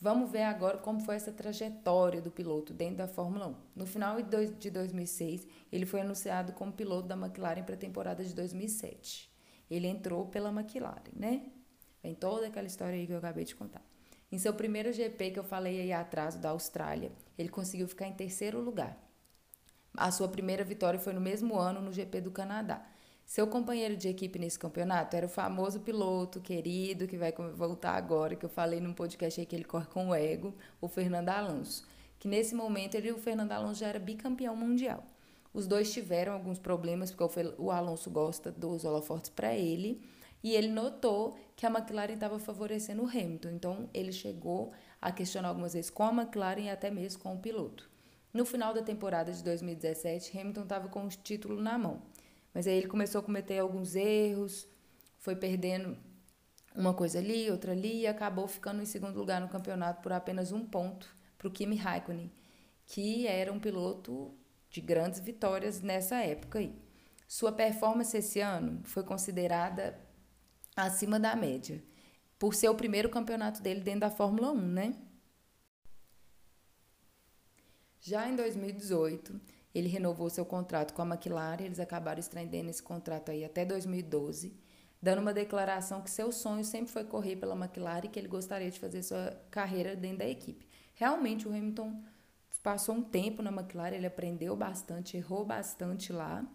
Vamos 0.03 0.31
ver 0.31 0.41
agora 0.41 0.79
como 0.79 0.99
foi 0.99 1.15
essa 1.15 1.31
trajetória 1.31 2.19
do 2.19 2.31
piloto 2.31 2.73
dentro 2.73 2.97
da 2.97 3.07
Fórmula 3.07 3.49
1. 3.49 3.55
No 3.75 3.85
final 3.85 4.19
de 4.19 4.71
2006, 4.71 5.47
ele 5.71 5.85
foi 5.85 6.01
anunciado 6.01 6.53
como 6.53 6.71
piloto 6.71 7.07
da 7.07 7.15
McLaren 7.15 7.61
para 7.61 7.75
a 7.75 7.77
temporada 7.77 8.23
de 8.25 8.33
2007. 8.33 9.31
Ele 9.69 9.87
entrou 9.87 10.25
pela 10.25 10.49
McLaren, 10.49 11.11
né? 11.15 11.51
Vem 12.01 12.15
toda 12.15 12.47
aquela 12.47 12.65
história 12.65 12.95
aí 12.95 13.05
que 13.05 13.13
eu 13.13 13.19
acabei 13.19 13.45
de 13.45 13.55
contar. 13.55 13.83
Em 14.31 14.39
seu 14.39 14.55
primeiro 14.55 14.91
GP 14.91 15.31
que 15.31 15.39
eu 15.39 15.43
falei 15.43 15.79
aí 15.79 15.93
atrás, 15.93 16.33
da 16.35 16.49
Austrália, 16.49 17.11
ele 17.37 17.49
conseguiu 17.49 17.87
ficar 17.87 18.07
em 18.07 18.13
terceiro 18.13 18.59
lugar. 18.59 18.97
A 19.95 20.09
sua 20.09 20.27
primeira 20.27 20.63
vitória 20.63 20.99
foi 20.99 21.13
no 21.13 21.21
mesmo 21.21 21.59
ano 21.59 21.79
no 21.79 21.93
GP 21.93 22.21
do 22.21 22.31
Canadá. 22.31 22.83
Seu 23.25 23.47
companheiro 23.47 23.95
de 23.95 24.09
equipe 24.09 24.37
nesse 24.37 24.59
campeonato 24.59 25.15
era 25.15 25.25
o 25.25 25.29
famoso 25.29 25.79
piloto 25.79 26.41
querido 26.41 27.07
que 27.07 27.17
vai 27.17 27.31
voltar 27.55 27.95
agora, 27.95 28.35
que 28.35 28.45
eu 28.45 28.49
falei 28.49 28.79
num 28.79 28.93
podcast 28.93 29.39
aí 29.39 29.45
que 29.45 29.55
ele 29.55 29.63
corre 29.63 29.85
com 29.85 30.09
o 30.09 30.15
ego, 30.15 30.53
o 30.81 30.87
Fernando 30.87 31.29
Alonso. 31.29 31.87
Que 32.19 32.27
nesse 32.27 32.53
momento 32.53 32.95
ele, 32.95 33.11
o 33.11 33.17
Fernando 33.17 33.51
Alonso 33.53 33.79
já 33.79 33.87
era 33.87 33.99
bicampeão 33.99 34.55
mundial. 34.55 35.03
Os 35.53 35.65
dois 35.67 35.91
tiveram 35.91 36.33
alguns 36.33 36.59
problemas, 36.59 37.11
porque 37.11 37.53
o 37.57 37.71
Alonso 37.71 38.09
gosta 38.09 38.51
dos 38.51 38.85
holofortes 38.85 39.29
para 39.29 39.55
ele, 39.55 40.01
e 40.43 40.55
ele 40.55 40.69
notou 40.69 41.37
que 41.55 41.65
a 41.65 41.69
McLaren 41.69 42.13
estava 42.13 42.39
favorecendo 42.39 43.03
o 43.03 43.07
Hamilton. 43.07 43.49
Então 43.49 43.89
ele 43.93 44.11
chegou 44.11 44.71
a 45.01 45.11
questionar 45.11 45.49
algumas 45.49 45.73
vezes 45.73 45.89
com 45.89 46.03
a 46.03 46.11
McLaren 46.11 46.61
e 46.61 46.69
até 46.69 46.89
mesmo 46.89 47.21
com 47.21 47.35
o 47.35 47.39
piloto. 47.39 47.89
No 48.33 48.45
final 48.45 48.73
da 48.73 48.81
temporada 48.81 49.31
de 49.31 49.43
2017, 49.43 50.37
Hamilton 50.39 50.63
estava 50.63 50.87
com 50.87 51.05
o 51.05 51.09
título 51.09 51.61
na 51.61 51.77
mão. 51.77 52.01
Mas 52.53 52.67
aí 52.67 52.75
ele 52.75 52.87
começou 52.87 53.19
a 53.19 53.23
cometer 53.23 53.59
alguns 53.59 53.95
erros, 53.95 54.67
foi 55.17 55.35
perdendo 55.35 55.97
uma 56.75 56.93
coisa 56.93 57.19
ali, 57.19 57.49
outra 57.49 57.71
ali, 57.71 58.01
e 58.01 58.07
acabou 58.07 58.47
ficando 58.47 58.81
em 58.81 58.85
segundo 58.85 59.17
lugar 59.17 59.41
no 59.41 59.49
campeonato 59.49 60.01
por 60.01 60.11
apenas 60.11 60.51
um 60.51 60.65
ponto 60.65 61.15
para 61.37 61.47
o 61.47 61.51
Kimi 61.51 61.75
Raikkonen, 61.75 62.31
que 62.85 63.27
era 63.27 63.51
um 63.51 63.59
piloto 63.59 64.33
de 64.69 64.81
grandes 64.81 65.19
vitórias 65.19 65.81
nessa 65.81 66.17
época 66.17 66.59
aí. 66.59 66.75
Sua 67.27 67.51
performance 67.51 68.15
esse 68.15 68.39
ano 68.39 68.81
foi 68.83 69.03
considerada 69.03 69.99
acima 70.75 71.19
da 71.19 71.35
média, 71.35 71.83
por 72.37 72.53
ser 72.53 72.69
o 72.69 72.75
primeiro 72.75 73.09
campeonato 73.09 73.61
dele 73.61 73.81
dentro 73.81 74.01
da 74.01 74.09
Fórmula 74.09 74.51
1, 74.51 74.61
né? 74.61 74.95
Já 77.99 78.27
em 78.27 78.35
2018, 78.35 79.39
ele 79.73 79.87
renovou 79.87 80.29
seu 80.29 80.45
contrato 80.45 80.93
com 80.93 81.01
a 81.01 81.05
McLaren, 81.05 81.63
eles 81.63 81.79
acabaram 81.79 82.19
estendendo 82.19 82.69
esse 82.69 82.83
contrato 82.83 83.31
aí 83.31 83.45
até 83.45 83.65
2012, 83.65 84.53
dando 85.01 85.21
uma 85.21 85.33
declaração 85.33 86.01
que 86.01 86.09
seu 86.09 86.31
sonho 86.31 86.63
sempre 86.63 86.91
foi 86.91 87.03
correr 87.03 87.35
pela 87.35 87.55
McLaren 87.55 88.05
e 88.05 88.09
que 88.09 88.19
ele 88.19 88.27
gostaria 88.27 88.69
de 88.69 88.79
fazer 88.79 89.01
sua 89.03 89.35
carreira 89.49 89.95
dentro 89.95 90.19
da 90.19 90.27
equipe. 90.27 90.67
Realmente 90.93 91.47
o 91.47 91.51
Hamilton 91.51 92.03
passou 92.61 92.95
um 92.95 93.01
tempo 93.01 93.41
na 93.41 93.51
McLaren, 93.51 93.95
ele 93.95 94.07
aprendeu 94.07 94.55
bastante, 94.55 95.17
errou 95.17 95.45
bastante 95.45 96.13
lá, 96.13 96.45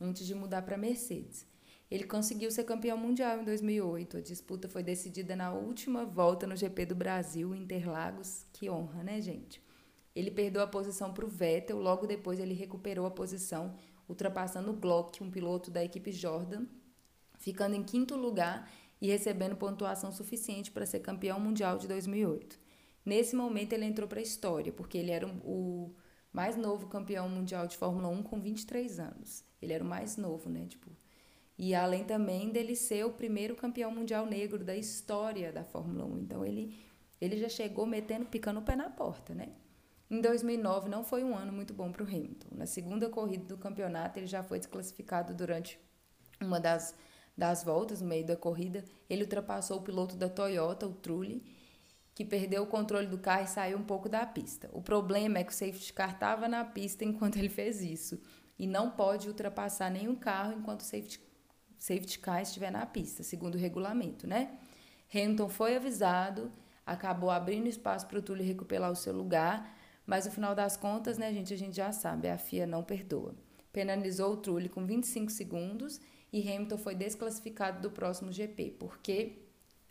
antes 0.00 0.26
de 0.26 0.34
mudar 0.34 0.62
para 0.62 0.74
a 0.74 0.78
Mercedes. 0.78 1.46
Ele 1.90 2.04
conseguiu 2.04 2.50
ser 2.50 2.64
campeão 2.64 2.96
mundial 2.96 3.40
em 3.40 3.44
2008. 3.44 4.16
A 4.16 4.20
disputa 4.20 4.68
foi 4.68 4.82
decidida 4.82 5.36
na 5.36 5.52
última 5.52 6.04
volta 6.04 6.46
no 6.46 6.56
GP 6.56 6.86
do 6.86 6.94
Brasil, 6.94 7.54
Interlagos. 7.54 8.46
Que 8.52 8.68
honra, 8.68 9.02
né, 9.04 9.20
gente? 9.20 9.63
Ele 10.14 10.30
perdeu 10.30 10.62
a 10.62 10.66
posição 10.66 11.12
para 11.12 11.24
o 11.24 11.28
Vettel, 11.28 11.80
logo 11.80 12.06
depois 12.06 12.38
ele 12.38 12.54
recuperou 12.54 13.06
a 13.06 13.10
posição, 13.10 13.74
ultrapassando 14.08 14.70
o 14.70 14.74
Glock, 14.74 15.22
um 15.22 15.30
piloto 15.30 15.70
da 15.70 15.84
equipe 15.84 16.12
Jordan, 16.12 16.66
ficando 17.38 17.74
em 17.74 17.82
quinto 17.82 18.16
lugar 18.16 18.70
e 19.00 19.08
recebendo 19.08 19.56
pontuação 19.56 20.12
suficiente 20.12 20.70
para 20.70 20.86
ser 20.86 21.00
campeão 21.00 21.40
mundial 21.40 21.78
de 21.78 21.88
2008. 21.88 22.58
Nesse 23.04 23.36
momento 23.36 23.72
ele 23.72 23.84
entrou 23.84 24.08
para 24.08 24.20
a 24.20 24.22
história, 24.22 24.72
porque 24.72 24.96
ele 24.96 25.10
era 25.10 25.26
o 25.26 25.94
mais 26.32 26.56
novo 26.56 26.86
campeão 26.86 27.28
mundial 27.28 27.66
de 27.66 27.76
Fórmula 27.76 28.08
1 28.08 28.22
com 28.22 28.40
23 28.40 28.98
anos. 28.98 29.44
Ele 29.60 29.72
era 29.72 29.84
o 29.84 29.86
mais 29.86 30.16
novo, 30.16 30.48
né? 30.48 30.66
Tipo, 30.66 30.90
e 31.58 31.74
além 31.74 32.04
também 32.04 32.50
dele 32.50 32.74
ser 32.74 33.04
o 33.04 33.12
primeiro 33.12 33.54
campeão 33.54 33.90
mundial 33.90 34.26
negro 34.26 34.64
da 34.64 34.76
história 34.76 35.52
da 35.52 35.64
Fórmula 35.64 36.04
1. 36.04 36.18
Então 36.18 36.44
ele, 36.44 36.74
ele 37.20 37.36
já 37.36 37.48
chegou 37.48 37.86
metendo, 37.86 38.26
picando 38.26 38.60
o 38.60 38.64
pé 38.64 38.74
na 38.74 38.90
porta, 38.90 39.34
né? 39.34 39.50
Em 40.10 40.20
2009 40.20 40.88
não 40.88 41.02
foi 41.02 41.24
um 41.24 41.36
ano 41.36 41.52
muito 41.52 41.72
bom 41.72 41.90
para 41.90 42.02
o 42.02 42.06
Hamilton. 42.06 42.48
Na 42.52 42.66
segunda 42.66 43.08
corrida 43.08 43.44
do 43.44 43.56
campeonato 43.56 44.18
ele 44.18 44.26
já 44.26 44.42
foi 44.42 44.58
desclassificado 44.58 45.34
durante 45.34 45.78
uma 46.40 46.60
das, 46.60 46.94
das 47.36 47.64
voltas, 47.64 48.00
no 48.00 48.08
meio 48.08 48.26
da 48.26 48.36
corrida. 48.36 48.84
Ele 49.08 49.22
ultrapassou 49.22 49.78
o 49.78 49.82
piloto 49.82 50.14
da 50.16 50.28
Toyota, 50.28 50.86
o 50.86 50.92
Trulli, 50.92 51.42
que 52.14 52.24
perdeu 52.24 52.62
o 52.62 52.66
controle 52.66 53.06
do 53.06 53.18
carro 53.18 53.44
e 53.44 53.48
saiu 53.48 53.78
um 53.78 53.82
pouco 53.82 54.08
da 54.08 54.24
pista. 54.24 54.68
O 54.72 54.82
problema 54.82 55.38
é 55.38 55.44
que 55.44 55.52
o 55.52 55.54
safety 55.54 55.92
car 55.92 56.12
estava 56.12 56.48
na 56.48 56.64
pista 56.64 57.02
enquanto 57.04 57.36
ele 57.36 57.48
fez 57.48 57.82
isso. 57.82 58.20
E 58.58 58.66
não 58.66 58.90
pode 58.90 59.26
ultrapassar 59.26 59.90
nenhum 59.90 60.14
carro 60.14 60.52
enquanto 60.52 60.80
o 60.80 60.84
safety, 60.84 61.20
safety 61.78 62.18
car 62.20 62.40
estiver 62.42 62.70
na 62.70 62.86
pista, 62.86 63.22
segundo 63.22 63.56
o 63.56 63.58
regulamento, 63.58 64.28
né? 64.28 64.58
Hamilton 65.12 65.48
foi 65.48 65.76
avisado, 65.76 66.52
acabou 66.86 67.30
abrindo 67.30 67.66
espaço 67.68 68.06
para 68.06 68.18
o 68.18 68.22
Túlio 68.22 68.44
recuperar 68.44 68.90
o 68.90 68.96
seu 68.96 69.12
lugar, 69.12 69.74
mas 70.06 70.26
no 70.26 70.32
final 70.32 70.54
das 70.54 70.76
contas, 70.76 71.18
né, 71.18 71.32
gente, 71.32 71.52
a 71.52 71.56
gente 71.56 71.76
já 71.76 71.92
sabe, 71.92 72.28
a 72.28 72.36
FIA 72.36 72.66
não 72.66 72.82
perdoa. 72.82 73.34
Penalizou 73.72 74.32
o 74.32 74.36
Trulli 74.36 74.68
com 74.68 74.84
25 74.84 75.30
segundos 75.30 76.00
e 76.32 76.40
Hamilton 76.40 76.78
foi 76.78 76.94
desclassificado 76.94 77.80
do 77.80 77.90
próximo 77.90 78.32
GP, 78.32 78.76
porque 78.78 79.38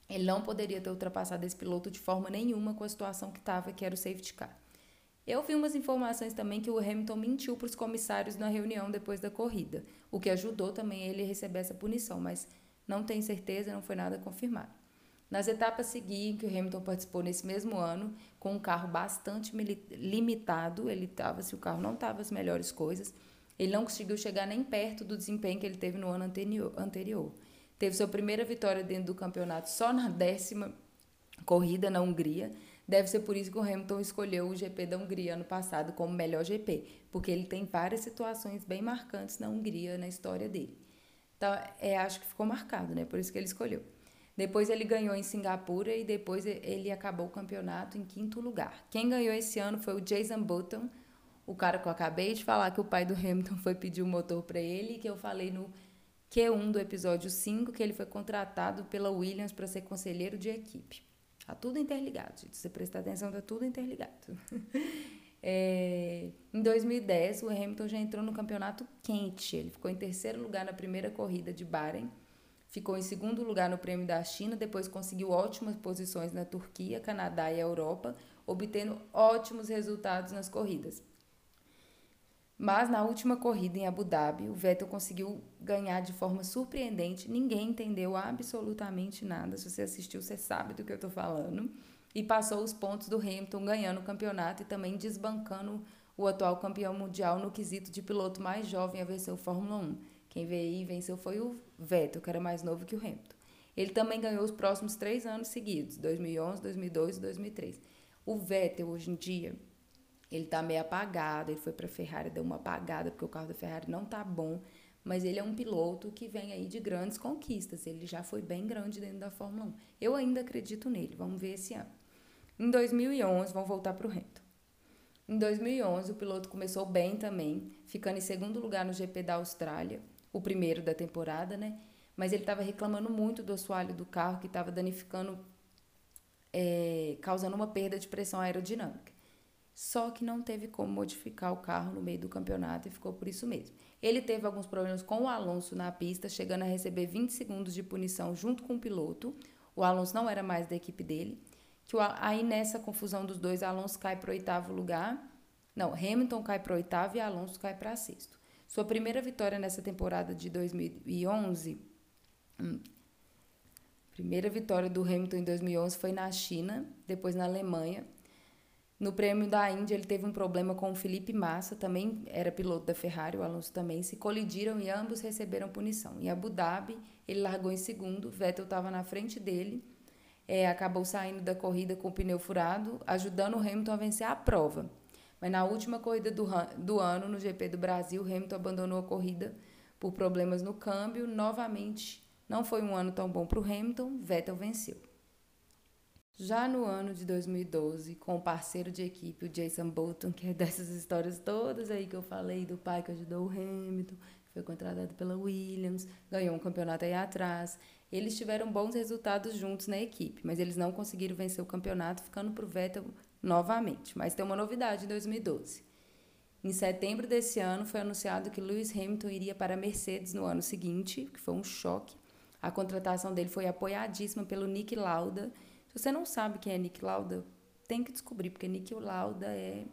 ele 0.10 0.25
não 0.25 0.41
poderia 0.41 0.79
ter 0.79 0.89
ultrapassado 0.89 1.46
esse 1.46 1.55
piloto 1.55 1.89
de 1.89 2.00
forma 2.00 2.29
nenhuma 2.29 2.74
com 2.74 2.84
a 2.84 2.89
situação 2.89 3.32
que 3.32 3.39
estava, 3.39 3.72
que 3.72 3.84
era 3.84 3.96
o 3.96 3.98
safety 3.98 4.34
car. 4.34 4.58
Eu 5.25 5.41
vi 5.41 5.55
umas 5.55 5.74
informações 5.74 6.34
também 6.34 6.60
que 6.60 6.70
o 6.70 6.77
Hamilton 6.77 7.15
mentiu 7.15 7.55
para 7.55 7.65
os 7.65 7.75
comissários 7.75 8.36
na 8.36 8.50
reunião 8.50 8.91
depois 8.91 9.22
da 9.22 9.32
corrida, 9.32 9.86
o 10.12 10.20
que 10.20 10.29
ajudou 10.29 10.74
também 10.74 11.08
ele 11.08 11.24
a 11.24 11.25
receber 11.25 11.60
essa 11.60 11.74
punição, 11.74 12.20
mas 12.20 12.46
não 12.86 13.03
tenho 13.03 13.24
certeza, 13.24 13.74
não 13.74 13.82
foi 13.82 13.96
nada 13.96 14.17
confirmado. 14.20 14.72
Nas 15.34 15.48
etapas 15.48 15.88
seguintes, 15.88 16.42
que 16.42 16.46
o 16.46 16.48
Hamilton 16.48 16.82
participou 16.82 17.24
nesse 17.24 17.44
mesmo 17.44 17.75
ano, 17.75 18.13
com 18.40 18.54
um 18.54 18.60
carro 18.60 18.88
bastante 18.88 19.52
limitado, 19.90 20.92
ele 20.92 21.06
estava, 21.06 21.42
se 21.42 21.56
o 21.56 21.58
carro 21.58 21.82
não 21.82 21.96
estava 21.96 22.22
as 22.22 22.30
melhores 22.30 22.72
coisas, 22.72 23.12
ele 23.58 23.72
não 23.72 23.84
conseguiu 23.84 24.16
chegar 24.16 24.46
nem 24.46 24.63
perto 24.63 25.04
do 25.04 25.18
desempenho 25.18 25.60
que 25.60 25.66
ele 25.66 25.75
teve 25.75 25.98
no 25.98 26.08
ano 26.08 26.25
anterior. 26.78 27.34
Teve 27.80 27.96
sua 27.96 28.08
primeira 28.08 28.46
vitória 28.46 28.84
dentro 28.84 29.06
do 29.06 29.16
campeonato 29.16 29.72
só 29.72 29.92
na 29.92 30.08
décima 30.08 30.72
corrida 31.48 31.90
na 31.90 32.00
Hungria. 32.00 32.54
Deve 32.88 33.08
ser 33.08 33.22
por 33.22 33.36
isso 33.36 33.50
que 33.50 33.58
o 33.58 33.62
Hamilton 33.62 34.02
escolheu 34.02 34.48
o 34.48 34.56
GP 34.56 34.86
da 34.86 35.00
Hungria 35.00 35.34
ano 35.34 35.46
passado 35.46 35.94
como 35.94 36.13
melhor 36.13 36.46
GP, 36.46 36.86
porque 37.10 37.32
ele 37.32 37.46
tem 37.46 37.66
várias 37.66 38.02
situações 38.02 38.63
bem 38.63 38.84
marcantes 38.84 39.40
na 39.40 39.50
Hungria 39.50 39.98
na 39.98 40.08
história 40.08 40.48
dele. 40.48 40.78
Então, 41.36 41.52
é, 41.80 41.98
acho 41.98 42.20
que 42.20 42.28
ficou 42.28 42.46
marcado, 42.46 42.94
né? 42.94 43.04
Por 43.04 43.18
isso 43.18 43.32
que 43.32 43.40
ele 43.40 43.48
escolheu. 43.48 43.93
Depois 44.36 44.70
ele 44.70 44.84
ganhou 44.84 45.13
em 45.13 45.22
Singapura 45.22 45.96
e 45.96 46.04
depois 46.04 46.46
ele 46.46 46.90
acabou 46.92 47.28
o 47.28 47.30
campeonato 47.30 47.98
em 47.98 48.04
quinto 48.04 48.42
lugar. 48.42 48.86
Quem 48.90 49.08
ganhou 49.08 49.34
esse 49.34 49.60
ano 49.60 49.78
foi 49.78 49.94
o 49.94 50.02
Jason 50.02 50.42
Button, 50.42 50.90
o 51.46 51.56
cara 51.56 51.78
que 51.78 51.88
eu 51.88 51.92
acabei 51.92 52.34
de 52.34 52.44
falar 52.44 52.72
que 52.72 52.82
o 52.82 52.86
pai 52.86 53.06
do 53.06 53.13
Hamilton 53.13 53.58
foi 53.58 53.75
pedir 53.75 54.02
o 54.02 54.06
um 54.06 54.10
motor 54.10 54.42
para 54.44 54.60
ele, 54.60 54.98
que 54.98 55.08
eu 55.08 55.18
falei 55.18 55.52
no 55.52 55.72
Q1 56.32 56.72
do 56.72 56.80
episódio 56.80 57.30
5 57.30 57.72
que 57.72 57.84
ele 57.84 57.94
foi 57.94 58.06
contratado 58.06 58.86
pela 58.86 59.12
Williams 59.12 59.52
para 59.52 59.68
ser 59.68 59.82
conselheiro 59.82 60.38
de 60.38 60.50
equipe. 60.50 61.06
Tá 61.46 61.54
tudo 61.54 61.78
interligado, 61.78 62.40
gente. 62.40 62.56
Se 62.56 62.62
você 62.62 62.70
prestar 62.70 63.00
atenção, 63.00 63.32
tá 63.32 63.42
tudo 63.42 63.66
interligado. 63.66 64.12
é, 65.44 66.32
em 66.54 66.62
2010, 66.62 67.44
o 67.44 67.50
Hamilton 67.50 67.88
já 67.88 67.98
entrou 67.98 68.24
no 68.24 68.32
campeonato 68.32 68.88
quente. 69.04 69.58
Ele 69.58 69.70
ficou 69.70 69.92
em 69.92 69.96
terceiro 69.96 70.42
lugar 70.42 70.66
na 70.66 70.74
primeira 70.74 71.12
corrida 71.12 71.52
de 71.52 71.66
Bahrein 71.66 72.10
Ficou 72.74 72.98
em 72.98 73.03
segundo 73.03 73.44
lugar 73.44 73.70
no 73.70 73.77
Prêmio 73.77 74.08
da 74.08 74.24
China, 74.24 74.56
depois 74.56 74.88
conseguiu 74.88 75.30
ótimas 75.30 75.75
posições 75.75 76.34
na 76.34 76.44
Turquia, 76.44 77.00
Canadá 77.00 77.51
e 77.51 77.60
Europa, 77.60 78.15
obtendo 78.48 79.00
ótimos 79.13 79.70
resultados 79.70 80.32
nas 80.32 80.50
corridas. 80.50 81.00
Mas 82.58 82.89
na 82.89 83.03
última 83.03 83.38
corrida 83.38 83.77
em 83.77 83.86
Abu 83.86 84.03
Dhabi, 84.03 84.50
o 84.50 84.56
Vettel 84.56 84.88
conseguiu 84.88 85.39
ganhar 85.62 86.01
de 86.01 86.13
forma 86.13 86.44
surpreendente. 86.44 87.30
Ninguém 87.30 87.70
entendeu 87.70 88.15
absolutamente 88.15 89.24
nada. 89.24 89.56
Se 89.56 89.70
você 89.70 89.84
assistiu, 89.84 90.20
você 90.20 90.36
sabe 90.36 90.74
do 90.74 90.84
que 90.84 90.92
eu 90.92 90.96
estou 90.96 91.12
falando. 91.12 91.70
E 92.15 92.24
passou 92.24 92.63
os 92.63 92.74
pontos 92.74 93.08
do 93.08 93.18
Hamilton 93.18 93.65
ganhando 93.65 94.00
o 94.00 94.03
campeonato 94.03 94.63
e 94.63 94.65
também 94.65 94.98
desbancando 94.98 95.80
o 96.18 96.25
atual 96.25 96.58
campeão 96.58 96.96
mundial 96.96 97.38
no 97.38 97.51
quesito 97.51 97.92
de 97.92 98.01
piloto 98.01 98.42
mais 98.42 98.65
jovem 98.65 99.00
a 99.00 99.06
vencer 99.06 99.32
o 99.32 99.38
Fórmula 99.38 99.77
1. 99.77 100.12
Quem 100.34 100.48
veio 100.48 100.82
e 100.82 100.84
venceu 100.84 101.16
foi 101.16 101.40
o 101.40 101.62
Vettel, 101.78 102.20
que 102.20 102.28
era 102.28 102.40
mais 102.40 102.63
novo 102.63 102.86
que 102.86 102.96
o 102.96 102.98
Hamilton. 102.98 103.36
Ele 103.78 103.92
também 103.92 104.20
ganhou 104.20 104.44
os 104.44 104.50
próximos 104.50 104.96
três 104.96 105.28
anos 105.28 105.50
seguidos, 105.50 105.96
2011, 105.98 106.60
2012 106.60 107.20
e 107.20 107.22
2003. 107.22 107.80
O 108.25 108.36
Vettel, 108.36 108.90
hoje 108.90 109.12
em 109.12 109.16
dia, 109.16 109.56
ele 110.32 110.48
tá 110.48 110.63
meio 110.63 110.82
apagado, 110.82 111.52
ele 111.52 111.60
foi 111.60 111.72
para 111.72 111.86
a 111.86 111.90
Ferrari, 111.90 112.32
deu 112.32 112.42
uma 112.42 112.56
apagada, 112.56 113.12
porque 113.12 113.24
o 113.24 113.28
carro 113.28 113.48
da 113.48 113.54
Ferrari 113.54 113.92
não 113.92 114.06
tá 114.06 114.24
bom, 114.24 114.60
mas 115.04 115.24
ele 115.24 115.38
é 115.38 115.44
um 115.44 115.54
piloto 115.54 116.12
que 116.12 116.28
vem 116.28 116.52
aí 116.52 116.66
de 116.66 116.80
grandes 116.80 117.20
conquistas, 117.20 117.86
ele 117.86 118.08
já 118.08 118.24
foi 118.24 118.42
bem 118.42 118.66
grande 118.66 119.00
dentro 119.00 119.20
da 119.20 119.30
Fórmula 119.30 119.66
1. 119.66 119.74
Eu 120.02 120.16
ainda 120.16 120.42
acredito 120.42 120.90
nele, 120.90 121.16
vamos 121.16 121.40
ver 121.40 121.54
esse 121.54 121.75
ano. 121.75 121.92
Em 122.58 122.72
2011, 122.72 123.54
vamos 123.54 123.70
voltar 123.70 123.94
para 123.94 124.08
o 124.08 124.10
Hamilton. 124.10 124.42
Em 125.30 125.38
2011, 125.38 126.12
o 126.12 126.16
piloto 126.16 126.50
começou 126.50 126.88
bem 126.88 127.18
também, 127.18 127.72
ficando 127.86 128.18
em 128.18 128.22
segundo 128.22 128.60
lugar 128.60 128.84
no 128.84 128.94
GP 128.94 129.22
da 129.22 129.36
Austrália, 129.36 130.02
o 130.34 130.42
primeiro 130.42 130.82
da 130.82 130.94
temporada, 130.94 131.56
né? 131.56 131.80
Mas 132.18 132.34
ele 132.34 132.42
estava 132.42 132.62
reclamando 132.62 133.10
muito 133.10 133.44
do 133.44 133.54
assoalho 133.54 133.94
do 133.94 134.06
carro 134.06 134.40
que 134.40 134.48
estava 134.48 134.72
danificando, 134.72 135.40
é, 136.52 137.18
causando 137.22 137.56
uma 137.56 137.68
perda 137.68 137.98
de 137.98 138.08
pressão 138.08 138.40
aerodinâmica. 138.40 139.13
Só 139.74 140.12
que 140.12 140.24
não 140.24 140.42
teve 140.42 140.68
como 140.68 140.92
modificar 140.92 141.52
o 141.52 141.58
carro 141.58 141.94
no 141.94 142.02
meio 142.02 142.20
do 142.20 142.30
campeonato 142.30 142.88
e 142.88 142.92
ficou 142.92 143.13
por 143.13 143.28
isso 143.28 143.48
mesmo. 143.48 143.75
Ele 144.02 144.22
teve 144.22 144.46
alguns 144.46 144.68
problemas 144.68 145.02
com 145.02 145.24
o 145.24 145.28
Alonso 145.28 145.75
na 145.75 145.92
pista, 145.92 146.30
chegando 146.30 146.62
a 146.63 146.66
receber 146.66 147.08
20 147.08 147.32
segundos 147.32 147.74
de 147.74 147.82
punição 147.82 148.36
junto 148.36 148.63
com 148.63 148.75
o 148.75 148.80
piloto. 148.80 149.36
O 149.75 149.84
Alonso 149.84 150.13
não 150.13 150.30
era 150.30 150.44
mais 150.44 150.68
da 150.68 150.75
equipe 150.75 151.04
dele. 151.04 151.42
Que 151.86 151.96
o, 151.96 152.00
aí 152.00 152.44
nessa 152.44 152.78
confusão 152.80 153.25
dos 153.25 153.40
dois, 153.40 153.63
Alonso 153.63 153.98
cai 153.98 154.16
para 154.16 154.30
o 154.30 154.34
oitavo 154.34 154.72
lugar. 154.72 155.28
Não, 155.75 155.94
Hamilton 155.94 156.44
cai 156.44 156.60
para 156.60 156.74
o 156.74 156.75
oitavo 156.75 157.18
e 157.18 157.20
Alonso 157.20 157.60
cai 157.60 157.74
para 157.74 157.96
sexto. 157.96 158.38
Sua 158.74 158.84
primeira 158.84 159.22
vitória 159.22 159.60
nessa 159.60 159.84
temporada 159.84 160.34
de 160.34 160.50
2011. 160.50 161.80
Hum, 162.60 162.80
primeira 164.12 164.50
vitória 164.50 164.89
do 164.89 165.03
Hamilton 165.03 165.38
em 165.38 165.44
2011 165.44 165.96
foi 165.96 166.12
na 166.12 166.32
China, 166.32 166.84
depois 167.06 167.36
na 167.36 167.44
Alemanha. 167.44 168.03
No 169.00 169.13
prêmio 169.13 169.48
da 169.48 169.70
Índia, 169.70 169.94
ele 169.94 170.06
teve 170.06 170.25
um 170.25 170.32
problema 170.32 170.74
com 170.74 170.92
o 170.92 170.96
Felipe 170.96 171.32
Massa, 171.32 171.75
também 171.75 172.24
era 172.25 172.51
piloto 172.51 172.88
da 172.88 172.96
Ferrari, 172.96 173.38
o 173.38 173.44
Alonso 173.44 173.72
também, 173.72 174.01
se 174.01 174.15
colidiram 174.15 174.80
e 174.80 174.89
ambos 174.89 175.22
receberam 175.22 175.70
punição. 175.70 176.20
Em 176.20 176.32
Abu 176.32 176.50
Dhabi, 176.50 176.98
ele 177.27 177.42
largou 177.42 177.72
em 177.72 177.77
segundo, 177.77 178.32
Vettel 178.32 178.63
estava 178.63 178.89
na 178.89 179.03
frente 179.03 179.39
dele, 179.39 179.86
é, 180.48 180.68
acabou 180.68 181.06
saindo 181.06 181.44
da 181.44 181.53
corrida 181.53 181.96
com 181.96 182.08
o 182.08 182.12
pneu 182.12 182.39
furado, 182.39 183.00
ajudando 183.06 183.53
o 183.53 183.60
Hamilton 183.60 183.92
a 183.92 183.98
vencer 183.98 184.25
a 184.25 184.36
prova. 184.36 184.89
Mas 185.44 185.52
na 185.52 185.66
última 185.66 186.00
corrida 186.00 186.32
do, 186.32 186.48
do 186.78 187.02
ano, 187.02 187.28
no 187.28 187.38
GP 187.38 187.68
do 187.68 187.78
Brasil, 187.78 188.22
Hamilton 188.22 188.56
abandonou 188.56 188.98
a 188.98 189.04
corrida 189.04 189.54
por 190.00 190.14
problemas 190.14 190.62
no 190.62 190.74
câmbio, 190.74 191.28
novamente 191.28 192.26
não 192.48 192.64
foi 192.64 192.82
um 192.82 192.96
ano 192.96 193.12
tão 193.12 193.30
bom 193.30 193.46
para 193.46 193.60
o 193.60 193.62
Hamilton, 193.62 194.22
Vettel 194.22 194.56
venceu. 194.56 194.96
Já 196.38 196.66
no 196.66 196.86
ano 196.86 197.14
de 197.14 197.26
2012, 197.26 198.16
com 198.16 198.38
o 198.38 198.42
parceiro 198.42 198.90
de 198.90 199.04
equipe, 199.04 199.44
o 199.44 199.50
Jason 199.50 199.90
Bolton, 199.90 200.32
que 200.32 200.48
é 200.48 200.54
dessas 200.54 200.88
histórias 200.88 201.40
todas 201.40 201.92
aí 201.92 202.08
que 202.08 202.16
eu 202.16 202.22
falei, 202.22 202.66
do 202.66 202.78
pai 202.78 203.04
que 203.04 203.12
ajudou 203.12 203.46
o 203.46 203.50
Hamilton, 203.50 204.16
foi 204.54 204.64
contratado 204.64 205.14
pela 205.16 205.36
Williams, 205.36 206.08
ganhou 206.32 206.56
um 206.56 206.60
campeonato 206.60 207.04
aí 207.04 207.14
atrás. 207.14 207.78
Eles 208.10 208.38
tiveram 208.38 208.72
bons 208.72 208.96
resultados 208.96 209.56
juntos 209.56 209.88
na 209.88 209.98
equipe, 209.98 210.40
mas 210.46 210.58
eles 210.58 210.78
não 210.78 210.94
conseguiram 210.94 211.36
vencer 211.36 211.62
o 211.62 211.68
campeonato, 211.68 212.24
ficando 212.24 212.54
para 212.54 212.64
o 212.64 212.68
Vettel 212.70 213.04
novamente. 213.44 214.18
Mas 214.18 214.34
tem 214.34 214.44
uma 214.44 214.56
novidade 214.56 215.06
em 215.06 215.08
2012. 215.08 215.84
Em 216.64 216.72
setembro 216.72 217.28
desse 217.28 217.60
ano, 217.60 217.86
foi 217.86 218.00
anunciado 218.00 218.50
que 218.50 218.62
Lewis 218.62 218.92
Hamilton 218.92 219.30
iria 219.30 219.54
para 219.54 219.74
a 219.74 219.78
Mercedes 219.78 220.34
no 220.34 220.46
ano 220.46 220.62
seguinte, 220.62 221.30
que 221.32 221.40
foi 221.40 221.54
um 221.54 221.64
choque. 221.64 222.16
A 222.62 222.72
contratação 222.72 223.34
dele 223.34 223.50
foi 223.50 223.68
apoiadíssima 223.68 224.46
pelo 224.46 224.66
Nick 224.66 224.96
Lauda. 224.96 225.52
Se 225.90 226.00
você 226.00 226.12
não 226.12 226.26
sabe 226.26 226.60
quem 226.60 226.74
é 226.74 226.78
Nick 226.78 227.04
Lauda, 227.04 227.46
tem 227.86 228.02
que 228.02 228.14
descobrir, 228.14 228.50
porque 228.50 228.68
Nick 228.70 228.94
Lauda 228.96 229.48
é 229.48 229.86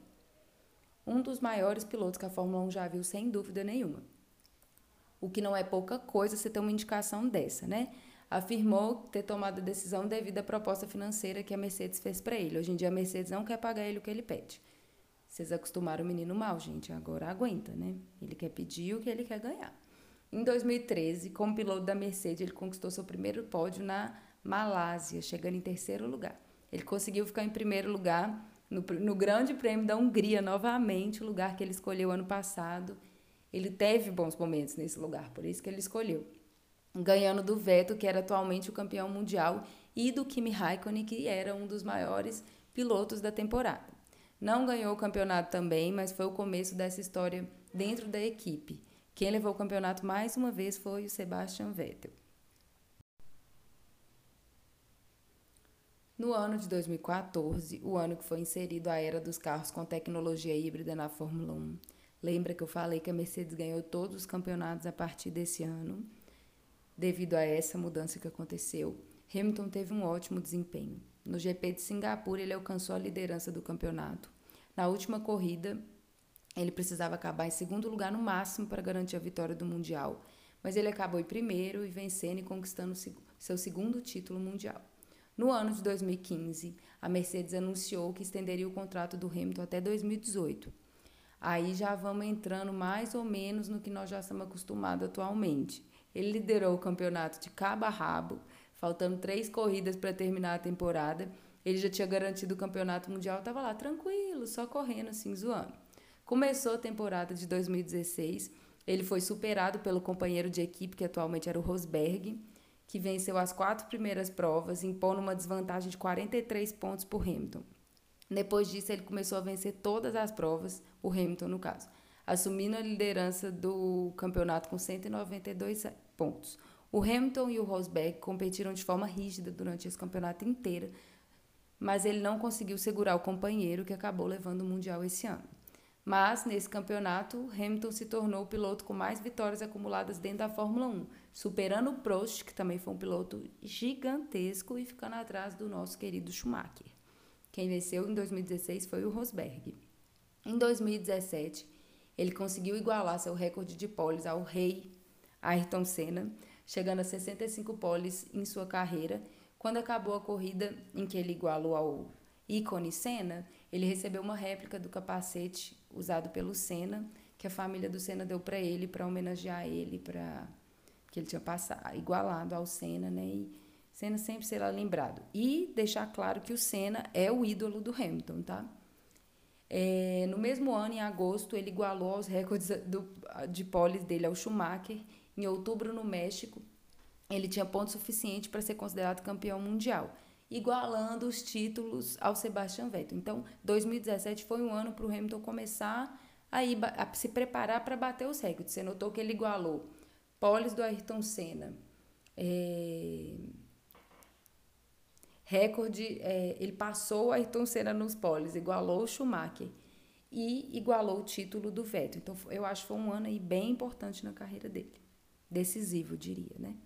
um 1.04 1.20
dos 1.20 1.40
maiores 1.40 1.82
pilotos 1.82 2.16
que 2.16 2.24
a 2.24 2.30
Fórmula 2.30 2.62
1 2.62 2.70
já 2.70 2.86
viu, 2.86 3.02
sem 3.02 3.28
dúvida 3.28 3.64
nenhuma 3.64 4.04
o 5.20 5.28
que 5.28 5.40
não 5.40 5.54
é 5.54 5.62
pouca 5.62 5.98
coisa 5.98 6.36
você 6.36 6.48
ter 6.48 6.58
uma 6.58 6.72
indicação 6.72 7.28
dessa, 7.28 7.66
né? 7.66 7.92
Afirmou 8.30 9.08
ter 9.10 9.24
tomado 9.24 9.58
a 9.58 9.64
decisão 9.64 10.06
devido 10.06 10.38
à 10.38 10.42
proposta 10.42 10.86
financeira 10.86 11.42
que 11.42 11.52
a 11.52 11.56
Mercedes 11.56 11.98
fez 11.98 12.20
para 12.20 12.36
ele. 12.36 12.58
Hoje 12.58 12.70
em 12.70 12.76
dia 12.76 12.86
a 12.86 12.90
Mercedes 12.92 13.32
não 13.32 13.44
quer 13.44 13.56
pagar 13.56 13.84
ele 13.84 13.98
o 13.98 14.00
que 14.00 14.08
ele 14.08 14.22
pede. 14.22 14.62
Vocês 15.26 15.50
acostumaram 15.50 16.04
o 16.04 16.06
menino 16.06 16.34
mal, 16.34 16.58
gente, 16.60 16.92
agora 16.92 17.28
aguenta, 17.28 17.72
né? 17.72 17.96
Ele 18.22 18.34
quer 18.34 18.50
pedir 18.50 18.94
o 18.94 19.00
que 19.00 19.10
ele 19.10 19.24
quer 19.24 19.40
ganhar. 19.40 19.74
Em 20.32 20.44
2013, 20.44 21.30
como 21.30 21.56
piloto 21.56 21.82
da 21.82 21.94
Mercedes, 21.94 22.40
ele 22.40 22.52
conquistou 22.52 22.90
seu 22.90 23.02
primeiro 23.02 23.42
pódio 23.44 23.84
na 23.84 24.16
Malásia, 24.44 25.20
chegando 25.20 25.56
em 25.56 25.60
terceiro 25.60 26.06
lugar. 26.06 26.40
Ele 26.72 26.82
conseguiu 26.82 27.26
ficar 27.26 27.42
em 27.42 27.50
primeiro 27.50 27.90
lugar 27.90 28.48
no, 28.70 28.80
no 28.80 29.14
Grande 29.14 29.54
Prêmio 29.54 29.86
da 29.86 29.96
Hungria, 29.96 30.40
novamente, 30.40 31.22
o 31.22 31.26
lugar 31.26 31.56
que 31.56 31.64
ele 31.64 31.72
escolheu 31.72 32.12
ano 32.12 32.24
passado 32.24 32.96
ele 33.52 33.70
teve 33.70 34.10
bons 34.10 34.36
momentos 34.36 34.76
nesse 34.76 34.98
lugar, 34.98 35.30
por 35.30 35.44
isso 35.44 35.62
que 35.62 35.68
ele 35.68 35.80
escolheu. 35.80 36.26
Ganhando 36.94 37.42
do 37.42 37.56
Vettel, 37.56 37.96
que 37.96 38.06
era 38.06 38.20
atualmente 38.20 38.68
o 38.68 38.72
campeão 38.72 39.08
mundial, 39.08 39.64
e 39.94 40.10
do 40.10 40.24
Kimi 40.24 40.50
Raikkonen, 40.50 41.04
que 41.04 41.28
era 41.28 41.54
um 41.54 41.66
dos 41.66 41.82
maiores 41.82 42.44
pilotos 42.72 43.20
da 43.20 43.30
temporada. 43.30 43.88
Não 44.40 44.64
ganhou 44.64 44.92
o 44.94 44.96
campeonato 44.96 45.50
também, 45.50 45.92
mas 45.92 46.12
foi 46.12 46.26
o 46.26 46.32
começo 46.32 46.74
dessa 46.74 47.00
história 47.00 47.48
dentro 47.72 48.08
da 48.08 48.20
equipe. 48.20 48.82
Quem 49.14 49.30
levou 49.30 49.52
o 49.52 49.56
campeonato 49.56 50.04
mais 50.04 50.36
uma 50.36 50.50
vez 50.50 50.78
foi 50.78 51.04
o 51.04 51.10
Sebastian 51.10 51.72
Vettel. 51.72 52.12
No 56.16 56.32
ano 56.32 56.58
de 56.58 56.68
2014, 56.68 57.80
o 57.82 57.96
ano 57.96 58.16
que 58.16 58.24
foi 58.24 58.40
inserido 58.40 58.88
a 58.88 58.96
era 58.96 59.20
dos 59.20 59.38
carros 59.38 59.70
com 59.70 59.84
tecnologia 59.84 60.54
híbrida 60.54 60.94
na 60.94 61.08
Fórmula 61.08 61.54
1, 61.54 61.78
Lembra 62.22 62.52
que 62.52 62.62
eu 62.62 62.66
falei 62.66 63.00
que 63.00 63.08
a 63.08 63.14
Mercedes 63.14 63.54
ganhou 63.54 63.82
todos 63.82 64.14
os 64.14 64.26
campeonatos 64.26 64.86
a 64.86 64.92
partir 64.92 65.30
desse 65.30 65.62
ano, 65.64 66.04
devido 67.00 67.32
a 67.34 67.40
essa 67.40 67.78
mudança 67.78 68.18
que 68.18 68.28
aconteceu. 68.28 68.94
Hamilton 69.34 69.70
teve 69.70 69.94
um 69.94 70.02
ótimo 70.02 70.38
desempenho. 70.38 71.00
No 71.24 71.38
GP 71.38 71.72
de 71.72 71.80
Singapura, 71.80 72.42
ele 72.42 72.52
alcançou 72.52 72.94
a 72.94 72.98
liderança 72.98 73.50
do 73.50 73.62
campeonato. 73.62 74.30
Na 74.76 74.86
última 74.86 75.18
corrida, 75.18 75.82
ele 76.54 76.70
precisava 76.70 77.14
acabar 77.14 77.46
em 77.46 77.50
segundo 77.50 77.88
lugar 77.88 78.12
no 78.12 78.18
máximo 78.18 78.66
para 78.66 78.82
garantir 78.82 79.16
a 79.16 79.20
vitória 79.20 79.54
do 79.54 79.64
Mundial, 79.64 80.22
mas 80.62 80.76
ele 80.76 80.88
acabou 80.88 81.18
em 81.18 81.24
primeiro 81.24 81.86
e 81.86 81.88
vencendo 81.88 82.40
e 82.40 82.42
conquistando 82.42 82.94
seu 83.38 83.56
segundo 83.56 84.02
título 84.02 84.38
mundial. 84.38 84.84
No 85.34 85.50
ano 85.50 85.72
de 85.72 85.82
2015, 85.82 86.76
a 87.00 87.08
Mercedes 87.08 87.54
anunciou 87.54 88.12
que 88.12 88.22
estenderia 88.22 88.68
o 88.68 88.72
contrato 88.72 89.16
do 89.16 89.26
Hamilton 89.26 89.62
até 89.62 89.80
2018 89.80 90.70
Aí 91.40 91.74
já 91.74 91.94
vamos 91.94 92.26
entrando 92.26 92.70
mais 92.70 93.14
ou 93.14 93.24
menos 93.24 93.66
no 93.66 93.80
que 93.80 93.88
nós 93.88 94.10
já 94.10 94.20
estamos 94.20 94.46
acostumados 94.46 95.08
atualmente. 95.08 95.82
Ele 96.14 96.32
liderou 96.32 96.74
o 96.74 96.78
campeonato 96.78 97.40
de 97.40 97.50
cabo 97.50 97.84
a 97.84 97.88
rabo, 97.88 98.38
faltando 98.76 99.18
três 99.18 99.48
corridas 99.48 99.96
para 99.96 100.12
terminar 100.12 100.54
a 100.54 100.58
temporada. 100.58 101.30
Ele 101.64 101.78
já 101.78 101.90
tinha 101.90 102.06
garantido 102.06 102.54
o 102.54 102.56
campeonato 102.56 103.10
mundial, 103.10 103.38
estava 103.38 103.60
lá 103.60 103.74
tranquilo, 103.74 104.46
só 104.46 104.66
correndo 104.66 105.10
assim, 105.10 105.34
zoando. 105.34 105.74
Começou 106.24 106.74
a 106.74 106.78
temporada 106.78 107.34
de 107.34 107.46
2016, 107.46 108.50
ele 108.86 109.04
foi 109.04 109.20
superado 109.20 109.80
pelo 109.80 110.00
companheiro 110.00 110.48
de 110.48 110.62
equipe, 110.62 110.96
que 110.96 111.04
atualmente 111.04 111.48
era 111.48 111.58
o 111.58 111.62
Rosberg, 111.62 112.40
que 112.86 112.98
venceu 112.98 113.36
as 113.36 113.52
quatro 113.52 113.86
primeiras 113.86 114.30
provas, 114.30 114.82
impondo 114.82 115.20
uma 115.20 115.34
desvantagem 115.34 115.90
de 115.90 115.98
43 115.98 116.72
pontos 116.72 117.04
por 117.04 117.22
Hamilton. 117.22 117.62
Depois 118.28 118.70
disso, 118.70 118.90
ele 118.90 119.02
começou 119.02 119.38
a 119.38 119.40
vencer 119.40 119.74
todas 119.82 120.14
as 120.16 120.30
provas, 120.30 120.82
o 121.02 121.10
Hamilton 121.10 121.48
no 121.48 121.58
caso, 121.58 121.88
assumindo 122.30 122.76
a 122.76 122.80
liderança 122.80 123.50
do 123.50 124.12
campeonato 124.16 124.68
com 124.68 124.78
192 124.78 125.84
pontos. 126.16 126.56
O 126.92 127.02
Hamilton 127.02 127.50
e 127.50 127.58
o 127.58 127.64
Rosberg 127.64 128.20
competiram 128.20 128.72
de 128.72 128.84
forma 128.84 129.04
rígida 129.04 129.50
durante 129.50 129.88
esse 129.88 129.98
campeonato 129.98 130.44
inteiro, 130.44 130.92
mas 131.76 132.04
ele 132.04 132.20
não 132.20 132.38
conseguiu 132.38 132.78
segurar 132.78 133.16
o 133.16 133.20
companheiro 133.20 133.84
que 133.84 133.92
acabou 133.92 134.28
levando 134.28 134.60
o 134.60 134.64
Mundial 134.64 135.02
esse 135.02 135.26
ano. 135.26 135.42
Mas, 136.04 136.44
nesse 136.44 136.68
campeonato, 136.68 137.50
Hamilton 137.52 137.90
se 137.90 138.06
tornou 138.06 138.44
o 138.44 138.46
piloto 138.46 138.84
com 138.84 138.92
mais 138.92 139.18
vitórias 139.18 139.60
acumuladas 139.60 140.20
dentro 140.20 140.38
da 140.38 140.48
Fórmula 140.48 140.86
1, 140.86 141.06
superando 141.32 141.90
o 141.90 141.94
Prost, 141.94 142.44
que 142.44 142.54
também 142.54 142.78
foi 142.78 142.94
um 142.94 142.98
piloto 142.98 143.42
gigantesco, 143.60 144.78
e 144.78 144.86
ficando 144.86 145.16
atrás 145.16 145.56
do 145.56 145.68
nosso 145.68 145.98
querido 145.98 146.30
Schumacher. 146.30 146.86
Quem 147.50 147.68
venceu 147.68 148.08
em 148.08 148.14
2016 148.14 148.86
foi 148.86 149.04
o 149.04 149.10
Rosberg. 149.10 149.76
Em 150.46 150.56
2017, 150.56 151.79
ele 152.20 152.32
conseguiu 152.32 152.76
igualar 152.76 153.18
seu 153.18 153.32
recorde 153.32 153.74
de 153.74 153.88
poles 153.88 154.26
ao 154.26 154.42
rei 154.42 154.94
Ayrton 155.40 155.86
Senna, 155.86 156.30
chegando 156.66 157.00
a 157.00 157.04
65 157.04 157.72
poles 157.78 158.26
em 158.34 158.44
sua 158.44 158.66
carreira. 158.66 159.22
Quando 159.58 159.78
acabou 159.78 160.14
a 160.14 160.20
corrida 160.20 160.76
em 160.94 161.06
que 161.06 161.16
ele 161.16 161.32
igualou 161.32 161.74
ao 161.74 162.14
ícone 162.46 162.92
Senna, 162.92 163.48
ele 163.72 163.86
recebeu 163.86 164.20
uma 164.20 164.36
réplica 164.36 164.78
do 164.78 164.90
capacete 164.90 165.82
usado 165.90 166.28
pelo 166.28 166.54
Senna, 166.54 167.10
que 167.38 167.46
a 167.46 167.50
família 167.50 167.88
do 167.88 167.98
Senna 167.98 168.26
deu 168.26 168.38
para 168.38 168.58
ele 168.58 168.86
para 168.86 169.06
homenagear 169.06 169.66
ele, 169.66 169.98
para 169.98 170.46
que 171.10 171.20
ele 171.20 171.26
tinha 171.26 171.40
passado, 171.40 171.96
igualado 171.96 172.54
ao 172.54 172.66
Senna, 172.66 173.08
né? 173.08 173.24
E 173.24 173.56
Senna 173.94 174.18
sempre 174.18 174.44
será 174.44 174.68
lembrado. 174.68 175.22
E 175.32 175.72
deixar 175.74 176.12
claro 176.12 176.42
que 176.42 176.52
o 176.52 176.58
Senna 176.58 177.02
é 177.14 177.32
o 177.32 177.46
ídolo 177.46 177.80
do 177.80 177.94
Hamilton, 177.94 178.42
tá? 178.42 178.70
É, 179.72 180.26
no 180.28 180.36
mesmo 180.36 180.74
ano, 180.74 180.94
em 180.94 181.00
agosto, 181.00 181.54
ele 181.54 181.70
igualou 181.70 182.18
os 182.18 182.26
recordes 182.26 182.68
do, 182.86 183.08
de 183.48 183.64
poles 183.64 184.02
dele 184.02 184.26
ao 184.26 184.34
Schumacher. 184.34 184.98
Em 185.36 185.46
outubro, 185.46 185.92
no 185.92 186.02
México, 186.02 186.60
ele 187.30 187.46
tinha 187.46 187.64
ponto 187.64 187.92
suficiente 187.92 188.48
para 188.48 188.60
ser 188.60 188.74
considerado 188.74 189.22
campeão 189.22 189.60
mundial, 189.60 190.12
igualando 190.50 191.28
os 191.28 191.40
títulos 191.40 192.18
ao 192.20 192.34
Sebastian 192.34 192.88
Vettel. 192.88 193.16
Então, 193.16 193.44
2017 193.62 194.44
foi 194.44 194.60
um 194.60 194.74
ano 194.74 194.92
para 194.92 195.06
o 195.06 195.08
Hamilton 195.08 195.40
começar 195.40 196.20
a, 196.50 196.64
ir, 196.64 196.76
a 196.82 197.14
se 197.14 197.28
preparar 197.28 197.84
para 197.84 197.96
bater 197.96 198.26
os 198.26 198.40
recordes. 198.40 198.74
Você 198.74 198.82
notou 198.82 199.12
que 199.12 199.20
ele 199.20 199.32
igualou 199.32 199.88
poles 200.40 200.74
do 200.74 200.82
Ayrton 200.82 201.22
Senna. 201.22 201.72
É, 202.36 203.36
recorde, 205.50 206.20
é, 206.20 206.56
ele 206.60 206.70
passou 206.70 207.26
o 207.26 207.32
Ayrton 207.32 207.66
Senna 207.66 207.92
nos 207.92 208.14
poles, 208.14 208.54
igualou 208.54 209.02
o 209.02 209.06
Schumacher 209.08 209.68
e 210.30 210.78
igualou 210.78 211.18
o 211.18 211.24
título 211.24 211.72
do 211.72 211.82
Vettel. 211.82 212.20
Então, 212.22 212.36
eu 212.52 212.64
acho 212.64 212.82
que 212.82 212.88
foi 212.88 212.96
um 212.96 213.12
ano 213.12 213.26
aí 213.26 213.40
bem 213.40 213.70
importante 213.70 214.24
na 214.24 214.32
carreira 214.32 214.68
dele. 214.68 215.00
Decisivo, 215.50 216.16
diria, 216.16 216.54
né? 216.56 216.76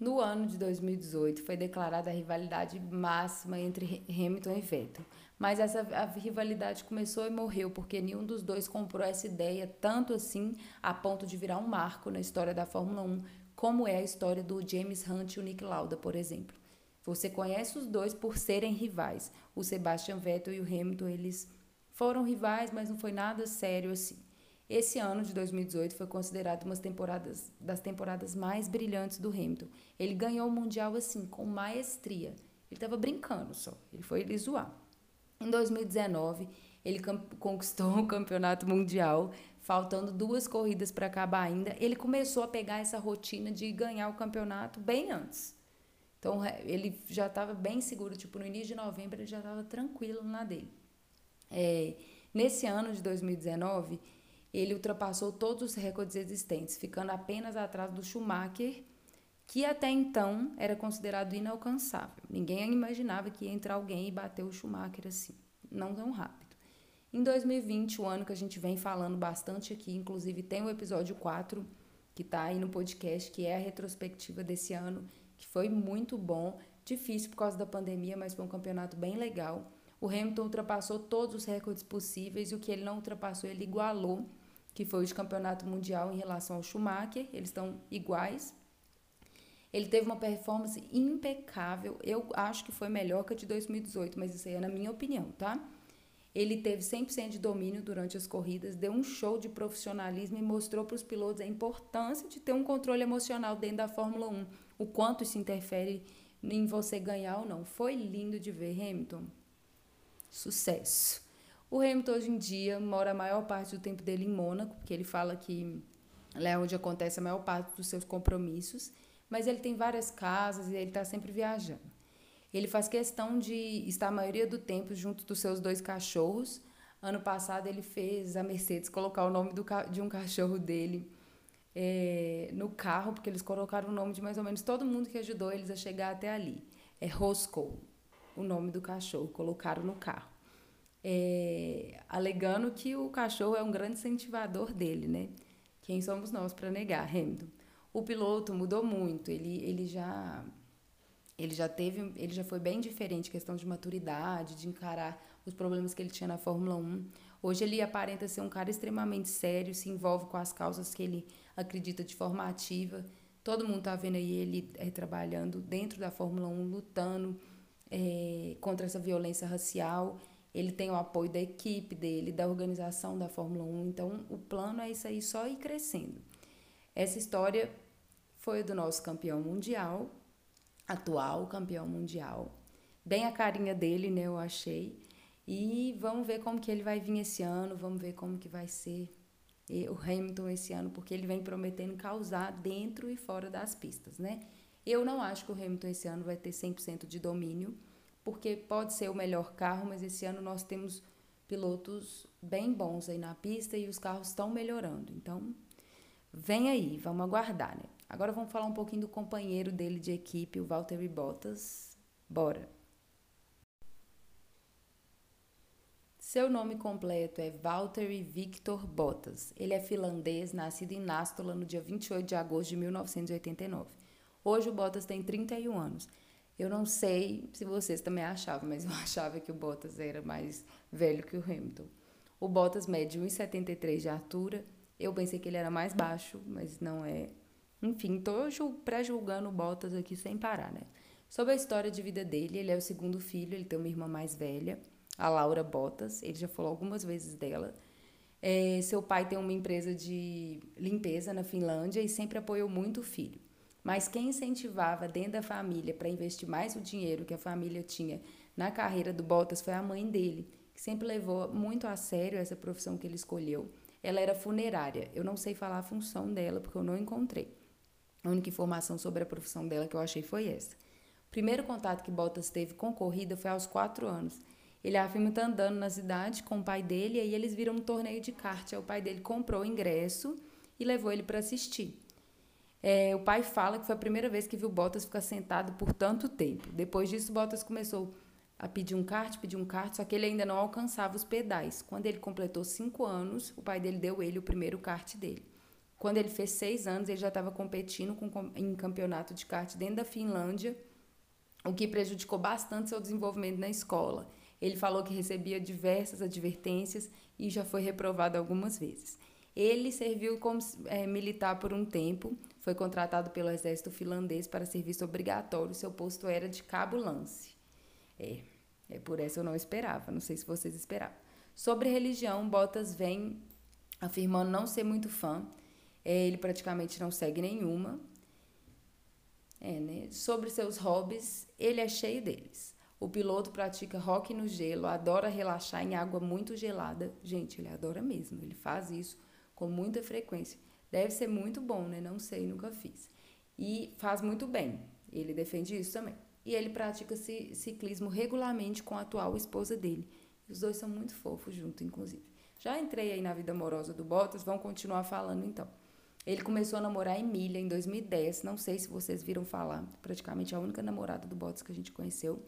No 0.00 0.20
ano 0.20 0.46
de 0.46 0.56
2018 0.56 1.42
foi 1.42 1.54
declarada 1.54 2.08
a 2.08 2.14
rivalidade 2.14 2.80
máxima 2.80 3.58
entre 3.58 4.02
Hamilton 4.08 4.56
e 4.56 4.60
Vettel, 4.62 5.04
mas 5.38 5.58
essa 5.58 5.82
rivalidade 6.16 6.84
começou 6.84 7.26
e 7.26 7.30
morreu 7.30 7.70
porque 7.70 8.00
nenhum 8.00 8.24
dos 8.24 8.42
dois 8.42 8.66
comprou 8.66 9.04
essa 9.04 9.26
ideia 9.26 9.66
tanto 9.80 10.14
assim 10.14 10.56
a 10.82 10.94
ponto 10.94 11.26
de 11.26 11.36
virar 11.36 11.58
um 11.58 11.66
marco 11.66 12.10
na 12.10 12.20
história 12.20 12.54
da 12.54 12.64
Fórmula 12.64 13.02
1, 13.02 13.22
como 13.58 13.88
é 13.88 13.96
a 13.96 14.02
história 14.02 14.40
do 14.40 14.64
James 14.64 15.04
Hunt 15.10 15.34
e 15.34 15.40
o 15.40 15.42
Nick 15.42 15.64
Lauda, 15.64 15.96
por 15.96 16.14
exemplo. 16.14 16.54
Você 17.02 17.28
conhece 17.28 17.76
os 17.76 17.88
dois 17.88 18.14
por 18.14 18.38
serem 18.38 18.72
rivais. 18.72 19.32
O 19.52 19.64
Sebastian 19.64 20.18
Vettel 20.18 20.54
e 20.54 20.60
o 20.60 20.62
Hamilton, 20.62 21.08
eles 21.08 21.50
foram 21.90 22.22
rivais, 22.22 22.70
mas 22.70 22.88
não 22.88 22.96
foi 22.96 23.10
nada 23.10 23.48
sério 23.48 23.90
assim. 23.90 24.16
Esse 24.70 25.00
ano 25.00 25.24
de 25.24 25.34
2018 25.34 25.96
foi 25.96 26.06
considerado 26.06 26.62
uma 26.66 26.76
temporadas, 26.76 27.50
das 27.58 27.80
temporadas 27.80 28.32
mais 28.32 28.68
brilhantes 28.68 29.18
do 29.18 29.30
Hamilton. 29.30 29.66
Ele 29.98 30.14
ganhou 30.14 30.46
o 30.46 30.52
Mundial 30.52 30.94
assim, 30.94 31.26
com 31.26 31.44
maestria. 31.44 32.28
Ele 32.28 32.76
estava 32.76 32.96
brincando 32.96 33.54
só, 33.54 33.76
ele 33.92 34.04
foi 34.04 34.20
ele 34.20 34.38
zoar. 34.38 34.72
Em 35.40 35.50
2019, 35.50 36.48
ele 36.84 37.00
conquistou 37.40 37.98
o 37.98 38.06
Campeonato 38.06 38.68
Mundial, 38.68 39.32
faltando 39.68 40.10
duas 40.10 40.48
corridas 40.48 40.90
para 40.90 41.04
acabar 41.04 41.42
ainda, 41.42 41.76
ele 41.78 41.94
começou 41.94 42.42
a 42.42 42.48
pegar 42.48 42.78
essa 42.78 42.98
rotina 42.98 43.52
de 43.52 43.70
ganhar 43.70 44.08
o 44.08 44.14
campeonato 44.14 44.80
bem 44.80 45.12
antes. 45.12 45.54
Então 46.18 46.42
ele 46.64 46.98
já 47.06 47.26
estava 47.26 47.52
bem 47.52 47.82
seguro, 47.82 48.16
tipo 48.16 48.38
no 48.38 48.46
início 48.46 48.68
de 48.68 48.74
novembro 48.74 49.20
ele 49.20 49.26
já 49.26 49.36
estava 49.36 49.62
tranquilo 49.62 50.24
na 50.24 50.42
dele. 50.42 50.72
É, 51.50 51.96
nesse 52.32 52.64
ano 52.64 52.94
de 52.94 53.02
2019 53.02 54.00
ele 54.54 54.72
ultrapassou 54.72 55.30
todos 55.30 55.62
os 55.62 55.74
recordes 55.74 56.16
existentes, 56.16 56.78
ficando 56.78 57.10
apenas 57.10 57.54
atrás 57.54 57.92
do 57.92 58.02
Schumacher, 58.02 58.82
que 59.46 59.66
até 59.66 59.90
então 59.90 60.50
era 60.56 60.74
considerado 60.76 61.34
inalcançável. 61.34 62.24
Ninguém 62.30 62.72
imaginava 62.72 63.28
que 63.28 63.44
ia 63.44 63.52
entrar 63.52 63.74
alguém 63.74 64.08
e 64.08 64.10
bater 64.10 64.42
o 64.42 64.50
Schumacher 64.50 65.08
assim, 65.08 65.34
não 65.70 65.94
tão 65.94 66.10
rápido. 66.10 66.47
Em 67.10 67.22
2020, 67.22 68.02
o 68.02 68.06
ano 68.06 68.22
que 68.22 68.32
a 68.32 68.36
gente 68.36 68.58
vem 68.58 68.76
falando 68.76 69.16
bastante 69.16 69.72
aqui, 69.72 69.96
inclusive 69.96 70.42
tem 70.42 70.62
o 70.62 70.68
episódio 70.68 71.14
4 71.14 71.66
que 72.14 72.20
está 72.22 72.42
aí 72.42 72.58
no 72.58 72.68
podcast, 72.68 73.30
que 73.30 73.46
é 73.46 73.56
a 73.56 73.60
retrospectiva 73.60 74.44
desse 74.44 74.74
ano, 74.74 75.08
que 75.36 75.46
foi 75.46 75.68
muito 75.68 76.18
bom, 76.18 76.58
difícil 76.84 77.30
por 77.30 77.36
causa 77.36 77.56
da 77.56 77.64
pandemia, 77.64 78.16
mas 78.16 78.34
foi 78.34 78.44
um 78.44 78.48
campeonato 78.48 78.96
bem 78.96 79.16
legal. 79.16 79.72
O 80.00 80.08
Hamilton 80.08 80.42
ultrapassou 80.42 80.98
todos 80.98 81.36
os 81.36 81.44
recordes 81.44 81.82
possíveis 81.82 82.50
e 82.50 82.56
o 82.56 82.58
que 82.58 82.72
ele 82.72 82.84
não 82.84 82.96
ultrapassou, 82.96 83.48
ele 83.48 83.64
igualou, 83.64 84.28
que 84.74 84.84
foi 84.84 85.04
o 85.04 85.06
de 85.06 85.14
campeonato 85.14 85.64
mundial 85.64 86.12
em 86.12 86.18
relação 86.18 86.56
ao 86.56 86.62
Schumacher. 86.62 87.26
Eles 87.32 87.48
estão 87.48 87.80
iguais. 87.90 88.54
Ele 89.72 89.86
teve 89.86 90.04
uma 90.04 90.16
performance 90.16 90.82
impecável. 90.92 91.98
Eu 92.02 92.28
acho 92.34 92.64
que 92.64 92.72
foi 92.72 92.88
melhor 92.88 93.24
que 93.24 93.32
a 93.32 93.36
de 93.36 93.46
2018, 93.46 94.18
mas 94.18 94.34
isso 94.34 94.48
aí 94.48 94.54
é 94.54 94.60
na 94.60 94.68
minha 94.68 94.90
opinião, 94.90 95.30
tá? 95.38 95.58
Ele 96.38 96.58
teve 96.58 96.82
100% 96.82 97.30
de 97.30 97.38
domínio 97.40 97.82
durante 97.82 98.16
as 98.16 98.24
corridas, 98.24 98.76
deu 98.76 98.92
um 98.92 99.02
show 99.02 99.40
de 99.40 99.48
profissionalismo 99.48 100.38
e 100.38 100.40
mostrou 100.40 100.84
para 100.84 100.94
os 100.94 101.02
pilotos 101.02 101.40
a 101.40 101.44
importância 101.44 102.28
de 102.28 102.38
ter 102.38 102.52
um 102.52 102.62
controle 102.62 103.02
emocional 103.02 103.56
dentro 103.56 103.78
da 103.78 103.88
Fórmula 103.88 104.28
1, 104.28 104.46
o 104.78 104.86
quanto 104.86 105.24
isso 105.24 105.36
interfere 105.36 106.00
em 106.40 106.64
você 106.64 107.00
ganhar 107.00 107.38
ou 107.38 107.44
não. 107.44 107.64
Foi 107.64 107.96
lindo 107.96 108.38
de 108.38 108.52
ver, 108.52 108.70
Hamilton. 108.70 109.24
Sucesso. 110.30 111.26
O 111.68 111.80
Hamilton 111.80 112.12
hoje 112.12 112.30
em 112.30 112.38
dia 112.38 112.78
mora 112.78 113.10
a 113.10 113.14
maior 113.14 113.44
parte 113.44 113.74
do 113.74 113.82
tempo 113.82 114.04
dele 114.04 114.24
em 114.24 114.32
Mônaco, 114.32 114.76
porque 114.76 114.94
ele 114.94 115.02
fala 115.02 115.34
que 115.34 115.82
lá 116.36 116.50
é 116.50 116.56
onde 116.56 116.72
acontece 116.72 117.18
a 117.18 117.22
maior 117.22 117.42
parte 117.42 117.74
dos 117.76 117.88
seus 117.88 118.04
compromissos, 118.04 118.92
mas 119.28 119.48
ele 119.48 119.58
tem 119.58 119.74
várias 119.74 120.08
casas 120.08 120.68
e 120.68 120.76
ele 120.76 120.90
está 120.90 121.04
sempre 121.04 121.32
viajando. 121.32 121.97
Ele 122.52 122.66
faz 122.66 122.88
questão 122.88 123.38
de 123.38 123.54
estar 123.88 124.08
a 124.08 124.12
maioria 124.12 124.46
do 124.46 124.58
tempo 124.58 124.94
junto 124.94 125.24
dos 125.24 125.38
seus 125.38 125.60
dois 125.60 125.80
cachorros. 125.80 126.62
Ano 127.00 127.20
passado 127.20 127.66
ele 127.66 127.82
fez 127.82 128.36
a 128.36 128.42
Mercedes 128.42 128.88
colocar 128.88 129.24
o 129.24 129.30
nome 129.30 129.52
do, 129.52 129.64
de 129.90 130.00
um 130.00 130.08
cachorro 130.08 130.58
dele 130.58 131.12
é, 131.74 132.50
no 132.52 132.70
carro, 132.70 133.12
porque 133.12 133.30
eles 133.30 133.42
colocaram 133.42 133.90
o 133.90 133.92
nome 133.92 134.12
de 134.12 134.22
mais 134.22 134.38
ou 134.38 134.44
menos 134.44 134.62
todo 134.62 134.84
mundo 134.84 135.08
que 135.08 135.18
ajudou 135.18 135.52
eles 135.52 135.70
a 135.70 135.76
chegar 135.76 136.12
até 136.12 136.32
ali. 136.32 136.66
É 137.00 137.06
Roscoe, 137.06 137.78
o 138.36 138.42
nome 138.42 138.70
do 138.70 138.80
cachorro, 138.80 139.28
colocaram 139.28 139.84
no 139.84 139.94
carro. 139.94 140.28
É, 141.04 142.00
alegando 142.08 142.72
que 142.72 142.96
o 142.96 143.08
cachorro 143.10 143.54
é 143.54 143.62
um 143.62 143.70
grande 143.70 143.92
incentivador 143.92 144.72
dele, 144.72 145.06
né? 145.06 145.28
Quem 145.82 146.02
somos 146.02 146.32
nós 146.32 146.52
para 146.52 146.70
negar, 146.70 147.08
Hamilton? 147.08 147.46
O 147.92 148.02
piloto 148.02 148.52
mudou 148.52 148.82
muito, 148.82 149.30
ele, 149.30 149.64
ele 149.64 149.86
já 149.86 150.44
ele 151.38 151.54
já 151.54 151.68
teve, 151.68 152.12
ele 152.16 152.32
já 152.32 152.42
foi 152.42 152.58
bem 152.58 152.80
diferente, 152.80 153.30
questão 153.30 153.54
de 153.54 153.64
maturidade, 153.64 154.56
de 154.56 154.66
encarar 154.66 155.24
os 155.46 155.54
problemas 155.54 155.94
que 155.94 156.02
ele 156.02 156.10
tinha 156.10 156.26
na 156.26 156.36
Fórmula 156.36 156.74
1. 156.74 157.04
Hoje 157.40 157.62
ele 157.62 157.80
aparenta 157.80 158.26
ser 158.26 158.40
um 158.40 158.48
cara 158.48 158.68
extremamente 158.68 159.28
sério, 159.28 159.72
se 159.72 159.88
envolve 159.88 160.26
com 160.26 160.36
as 160.36 160.52
causas 160.52 160.92
que 160.92 161.02
ele 161.02 161.24
acredita 161.56 162.02
de 162.02 162.16
forma 162.16 162.48
ativa. 162.48 163.04
Todo 163.44 163.64
mundo 163.66 163.78
está 163.78 163.94
vendo 163.94 164.16
aí 164.16 164.32
ele 164.32 164.72
é, 164.74 164.90
trabalhando 164.90 165.60
dentro 165.60 166.00
da 166.00 166.10
Fórmula 166.10 166.48
1, 166.48 166.64
lutando 166.64 167.38
é, 167.88 168.56
contra 168.60 168.84
essa 168.84 168.98
violência 168.98 169.46
racial. 169.46 170.18
Ele 170.52 170.72
tem 170.72 170.90
o 170.90 170.96
apoio 170.96 171.30
da 171.30 171.38
equipe 171.38 171.94
dele, 171.94 172.32
da 172.32 172.48
organização 172.48 173.16
da 173.16 173.28
Fórmula 173.28 173.64
1. 173.64 173.86
Então, 173.86 174.26
o 174.28 174.36
plano 174.36 174.80
é 174.80 174.90
isso 174.90 175.06
aí, 175.06 175.22
só 175.22 175.46
ir 175.46 175.56
crescendo. 175.56 176.20
Essa 176.96 177.16
história 177.16 177.70
foi 178.38 178.64
do 178.64 178.74
nosso 178.74 179.02
campeão 179.02 179.40
mundial, 179.40 180.10
atual 180.88 181.46
campeão 181.46 181.86
mundial. 181.86 182.58
Bem 183.04 183.26
a 183.26 183.32
carinha 183.32 183.74
dele, 183.74 184.10
né, 184.10 184.22
eu 184.22 184.38
achei. 184.38 184.98
E 185.46 185.96
vamos 186.00 186.26
ver 186.26 186.40
como 186.40 186.60
que 186.60 186.70
ele 186.70 186.82
vai 186.82 186.98
vir 186.98 187.20
esse 187.20 187.42
ano, 187.42 187.76
vamos 187.76 188.00
ver 188.00 188.14
como 188.14 188.38
que 188.38 188.48
vai 188.48 188.66
ser 188.66 189.08
o 189.90 189.94
Hamilton 189.94 190.48
esse 190.48 190.72
ano, 190.72 190.90
porque 190.90 191.12
ele 191.12 191.26
vem 191.26 191.42
prometendo 191.42 191.96
causar 191.96 192.50
dentro 192.52 193.10
e 193.10 193.16
fora 193.16 193.50
das 193.50 193.74
pistas, 193.74 194.18
né? 194.18 194.40
Eu 194.84 195.04
não 195.04 195.20
acho 195.20 195.44
que 195.44 195.52
o 195.52 195.54
Hamilton 195.54 195.88
esse 195.88 196.08
ano 196.08 196.24
vai 196.24 196.36
ter 196.36 196.50
100% 196.50 197.06
de 197.06 197.18
domínio, 197.18 197.76
porque 198.24 198.56
pode 198.56 198.94
ser 198.94 199.10
o 199.10 199.14
melhor 199.14 199.54
carro, 199.54 199.86
mas 199.86 200.02
esse 200.02 200.24
ano 200.24 200.40
nós 200.40 200.62
temos 200.62 201.02
pilotos 201.46 202.26
bem 202.42 202.72
bons 202.72 203.08
aí 203.08 203.18
na 203.18 203.34
pista 203.34 203.76
e 203.76 203.88
os 203.88 203.98
carros 203.98 204.28
estão 204.28 204.50
melhorando. 204.50 205.12
Então, 205.12 205.54
vem 206.32 206.68
aí, 206.70 206.98
vamos 206.98 207.24
aguardar, 207.24 207.76
né? 207.76 207.88
Agora 208.08 208.32
vamos 208.32 208.50
falar 208.50 208.66
um 208.66 208.72
pouquinho 208.72 209.02
do 209.02 209.08
companheiro 209.08 209.70
dele 209.70 209.98
de 209.98 210.12
equipe, 210.12 210.60
o 210.60 210.64
Valtteri 210.64 211.08
Bottas. 211.08 211.96
Bora! 212.28 212.68
Seu 216.18 216.50
nome 216.50 216.76
completo 216.76 217.40
é 217.40 217.50
Valtteri 217.50 218.22
Victor 218.22 218.86
Bottas. 218.86 219.52
Ele 219.56 219.72
é 219.72 219.80
finlandês, 219.80 220.52
nascido 220.52 220.92
em 220.92 221.00
Nastola 221.00 221.54
no 221.54 221.64
dia 221.64 221.80
28 221.80 222.26
de 222.26 222.34
agosto 222.34 222.70
de 222.70 222.76
1989. 222.76 223.88
Hoje 224.44 224.68
o 224.68 224.72
Bottas 224.72 225.06
tem 225.06 225.22
31 225.22 225.78
anos. 225.78 226.08
Eu 226.58 226.68
não 226.68 226.84
sei 226.84 227.48
se 227.52 227.64
vocês 227.64 228.00
também 228.00 228.24
achavam, 228.24 228.68
mas 228.68 228.84
eu 228.84 228.90
achava 229.02 229.38
que 229.38 229.50
o 229.50 229.54
Bottas 229.54 229.98
era 229.98 230.20
mais 230.20 230.64
velho 230.92 231.24
que 231.24 231.36
o 231.36 231.42
Hamilton. 231.42 231.86
O 232.40 232.48
Bottas 232.48 232.86
mede 232.86 233.18
1,73 233.18 233.98
de 233.98 234.08
altura. 234.08 234.64
Eu 234.98 235.14
pensei 235.14 235.38
que 235.38 235.48
ele 235.48 235.56
era 235.56 235.70
mais 235.70 235.94
baixo, 235.94 236.40
mas 236.46 236.80
não 236.80 237.04
é. 237.04 237.30
Enfim, 237.82 238.20
tô 238.20 238.48
pré-julgando 238.84 239.48
o 239.48 239.52
Bottas 239.52 239.94
aqui 239.94 240.16
sem 240.16 240.36
parar, 240.36 240.72
né? 240.72 240.82
Sobre 241.28 241.52
a 241.52 241.56
história 241.56 241.90
de 241.90 242.02
vida 242.02 242.24
dele, 242.24 242.58
ele 242.58 242.70
é 242.70 242.76
o 242.76 242.80
segundo 242.80 243.20
filho, 243.20 243.54
ele 243.54 243.64
tem 243.64 243.78
uma 243.78 243.88
irmã 243.88 244.08
mais 244.08 244.34
velha, 244.34 244.78
a 245.16 245.28
Laura 245.28 245.62
Bottas, 245.62 246.22
ele 246.22 246.34
já 246.34 246.48
falou 246.48 246.70
algumas 246.70 247.04
vezes 247.04 247.34
dela. 247.34 247.74
É, 248.40 248.80
seu 248.82 249.02
pai 249.02 249.28
tem 249.28 249.36
uma 249.36 249.52
empresa 249.52 249.94
de 249.94 250.60
limpeza 250.76 251.34
na 251.34 251.44
Finlândia 251.44 252.00
e 252.00 252.08
sempre 252.08 252.38
apoiou 252.38 252.68
muito 252.68 253.00
o 253.00 253.04
filho. 253.04 253.40
Mas 253.82 254.08
quem 254.08 254.28
incentivava 254.28 255.08
dentro 255.08 255.32
da 255.32 255.42
família 255.42 255.94
para 255.94 256.08
investir 256.08 256.48
mais 256.48 256.76
o 256.76 256.80
dinheiro 256.80 257.24
que 257.24 257.34
a 257.34 257.38
família 257.38 257.82
tinha 257.82 258.20
na 258.56 258.70
carreira 258.70 259.12
do 259.12 259.22
Bottas 259.22 259.60
foi 259.60 259.72
a 259.72 259.82
mãe 259.82 260.08
dele, 260.08 260.48
que 260.72 260.80
sempre 260.80 261.06
levou 261.06 261.52
muito 261.52 261.86
a 261.86 261.96
sério 261.96 262.38
essa 262.38 262.56
profissão 262.56 262.96
que 262.96 263.06
ele 263.06 263.14
escolheu. 263.14 263.70
Ela 264.02 264.20
era 264.20 264.34
funerária. 264.34 265.10
Eu 265.14 265.24
não 265.24 265.36
sei 265.36 265.54
falar 265.54 265.78
a 265.78 265.82
função 265.82 266.32
dela 266.32 266.60
porque 266.60 266.78
eu 266.78 266.84
não 266.84 266.96
encontrei. 266.96 267.57
A 268.24 268.30
única 268.30 268.48
informação 268.48 268.98
sobre 268.98 269.22
a 269.22 269.26
profissão 269.26 269.66
dela 269.66 269.86
que 269.86 269.94
eu 269.94 270.00
achei 270.00 270.22
foi 270.22 270.48
essa. 270.48 270.74
O 271.28 271.30
primeiro 271.30 271.62
contato 271.64 272.02
que 272.02 272.10
Bottas 272.10 272.50
teve 272.50 272.74
com 272.74 272.92
corrida 272.92 273.36
foi 273.36 273.50
aos 273.50 273.66
quatro 273.66 274.06
anos. 274.06 274.40
Ele 274.82 274.96
afirma 274.96 275.28
estar 275.28 275.46
andando 275.46 275.76
na 275.76 275.90
cidade 275.90 276.42
com 276.42 276.60
o 276.60 276.64
pai 276.64 276.82
dele 276.82 277.18
e 277.18 277.20
aí 277.20 277.34
eles 277.34 277.54
viram 277.54 277.74
um 277.74 277.80
torneio 277.80 278.20
de 278.20 278.32
kart. 278.32 278.72
Aí 278.72 278.78
o 278.78 278.82
pai 278.82 279.02
dele 279.02 279.20
comprou 279.20 279.62
o 279.62 279.64
ingresso 279.64 280.36
e 280.78 280.84
levou 280.84 281.12
ele 281.12 281.22
para 281.22 281.38
assistir. 281.38 281.98
É, 282.82 283.14
o 283.14 283.20
pai 283.20 283.42
fala 283.42 283.78
que 283.78 283.86
foi 283.86 283.94
a 283.94 283.98
primeira 283.98 284.28
vez 284.28 284.46
que 284.46 284.56
viu 284.56 284.68
Bottas 284.68 285.04
ficar 285.04 285.20
sentado 285.20 285.72
por 285.72 285.92
tanto 285.92 286.28
tempo. 286.28 286.68
Depois 286.72 287.08
disso, 287.08 287.32
Bottas 287.32 287.62
começou 287.62 288.14
a 288.58 288.68
pedir 288.68 288.94
um 288.94 289.04
kart, 289.04 289.36
pedir 289.38 289.56
um 289.56 289.64
kart, 289.64 289.94
só 289.94 290.04
que 290.04 290.14
ele 290.14 290.26
ainda 290.26 290.44
não 290.46 290.56
alcançava 290.56 291.16
os 291.16 291.24
pedais. 291.24 291.82
Quando 291.82 292.06
ele 292.06 292.18
completou 292.18 292.64
cinco 292.64 293.04
anos, 293.04 293.52
o 293.56 293.62
pai 293.62 293.80
dele 293.80 293.98
deu 293.98 294.22
ele 294.22 294.38
o 294.38 294.42
primeiro 294.42 294.78
kart 294.78 295.16
dele. 295.16 295.44
Quando 295.98 296.18
ele 296.18 296.28
fez 296.28 296.50
seis 296.52 296.86
anos, 296.86 297.08
ele 297.08 297.18
já 297.18 297.28
estava 297.28 297.50
competindo 297.50 298.14
com, 298.14 298.30
em 298.54 298.74
campeonato 298.76 299.34
de 299.34 299.44
kart 299.44 299.74
dentro 299.76 299.96
da 299.96 300.04
Finlândia, 300.04 300.76
o 301.64 301.74
que 301.74 301.88
prejudicou 301.88 302.38
bastante 302.38 302.88
seu 302.88 303.00
desenvolvimento 303.00 303.58
na 303.58 303.68
escola. 303.68 304.30
Ele 304.60 304.76
falou 304.76 305.02
que 305.02 305.12
recebia 305.12 305.60
diversas 305.60 306.22
advertências 306.22 307.10
e 307.38 307.50
já 307.50 307.64
foi 307.64 307.82
reprovado 307.82 308.38
algumas 308.38 308.78
vezes. 308.78 309.18
Ele 309.54 309.90
serviu 309.90 310.38
como 310.38 310.60
é, 310.86 311.04
militar 311.04 311.58
por 311.58 311.72
um 311.72 311.84
tempo, 311.84 312.38
foi 312.60 312.76
contratado 312.76 313.30
pelo 313.30 313.50
exército 313.50 313.90
finlandês 313.90 314.46
para 314.46 314.64
serviço 314.64 315.04
obrigatório. 315.04 315.74
Seu 315.74 315.90
posto 315.90 316.28
era 316.28 316.48
de 316.48 316.62
cabo 316.62 316.96
lance. 316.96 317.56
É, 318.20 318.38
é 318.88 319.00
por 319.00 319.18
essa 319.18 319.40
eu 319.40 319.44
não 319.44 319.56
esperava, 319.56 320.12
não 320.12 320.20
sei 320.20 320.36
se 320.36 320.46
vocês 320.46 320.76
esperavam. 320.76 321.16
Sobre 321.56 321.88
religião, 321.88 322.48
Botas 322.48 322.94
vem 322.94 323.42
afirmando 324.00 324.48
não 324.48 324.64
ser 324.64 324.84
muito 324.84 325.08
fã 325.08 325.44
é, 326.08 326.26
ele 326.26 326.38
praticamente 326.38 326.98
não 326.98 327.10
segue 327.10 327.42
nenhuma. 327.42 328.00
É, 329.60 329.78
né? 329.78 330.08
Sobre 330.10 330.48
seus 330.48 330.78
hobbies, 330.78 331.46
ele 331.58 331.82
é 331.82 331.88
cheio 331.88 332.22
deles. 332.22 332.74
O 332.98 333.10
piloto 333.10 333.50
pratica 333.50 333.98
rock 333.98 334.32
no 334.32 334.48
gelo, 334.48 334.86
adora 334.86 335.28
relaxar 335.28 335.82
em 335.82 335.96
água 335.96 336.18
muito 336.18 336.56
gelada. 336.56 337.14
Gente, 337.22 337.60
ele 337.60 337.68
adora 337.68 338.00
mesmo, 338.00 338.42
ele 338.42 338.54
faz 338.54 338.90
isso 338.90 339.18
com 339.54 339.68
muita 339.68 340.02
frequência. 340.02 340.58
Deve 340.90 341.10
ser 341.10 341.26
muito 341.26 341.60
bom, 341.60 341.82
né? 341.82 342.00
Não 342.00 342.18
sei, 342.18 342.46
nunca 342.46 342.70
fiz. 342.70 343.10
E 343.58 343.92
faz 343.98 344.22
muito 344.22 344.46
bem. 344.46 344.80
Ele 345.12 345.34
defende 345.34 345.76
isso 345.76 345.92
também. 345.92 346.14
E 346.42 346.54
ele 346.54 346.70
pratica 346.70 347.14
ciclismo 347.16 348.08
regularmente 348.08 348.82
com 348.82 348.96
a 348.96 349.02
atual 349.02 349.36
esposa 349.36 349.76
dele. 349.76 350.08
Os 350.48 350.60
dois 350.60 350.78
são 350.78 350.88
muito 350.88 351.14
fofos 351.14 351.52
juntos, 351.52 351.82
inclusive. 351.82 352.24
Já 352.58 352.80
entrei 352.80 353.12
aí 353.12 353.20
na 353.20 353.34
vida 353.34 353.52
amorosa 353.52 353.92
do 353.92 354.06
Bottas, 354.06 354.42
vamos 354.42 354.62
continuar 354.62 355.04
falando 355.04 355.44
então. 355.44 355.68
Ele 356.28 356.42
começou 356.42 356.78
a 356.78 356.82
namorar 356.82 357.18
Emília 357.18 357.58
em 357.58 357.66
2010, 357.66 358.42
não 358.42 358.58
sei 358.58 358.78
se 358.78 358.86
vocês 358.86 359.22
viram 359.22 359.46
falar, 359.46 359.82
praticamente 360.02 360.54
a 360.54 360.60
única 360.60 360.82
namorada 360.82 361.26
do 361.26 361.34
Bottas 361.34 361.62
que 361.62 361.72
a 361.72 361.74
gente 361.74 361.90
conheceu. 361.90 362.44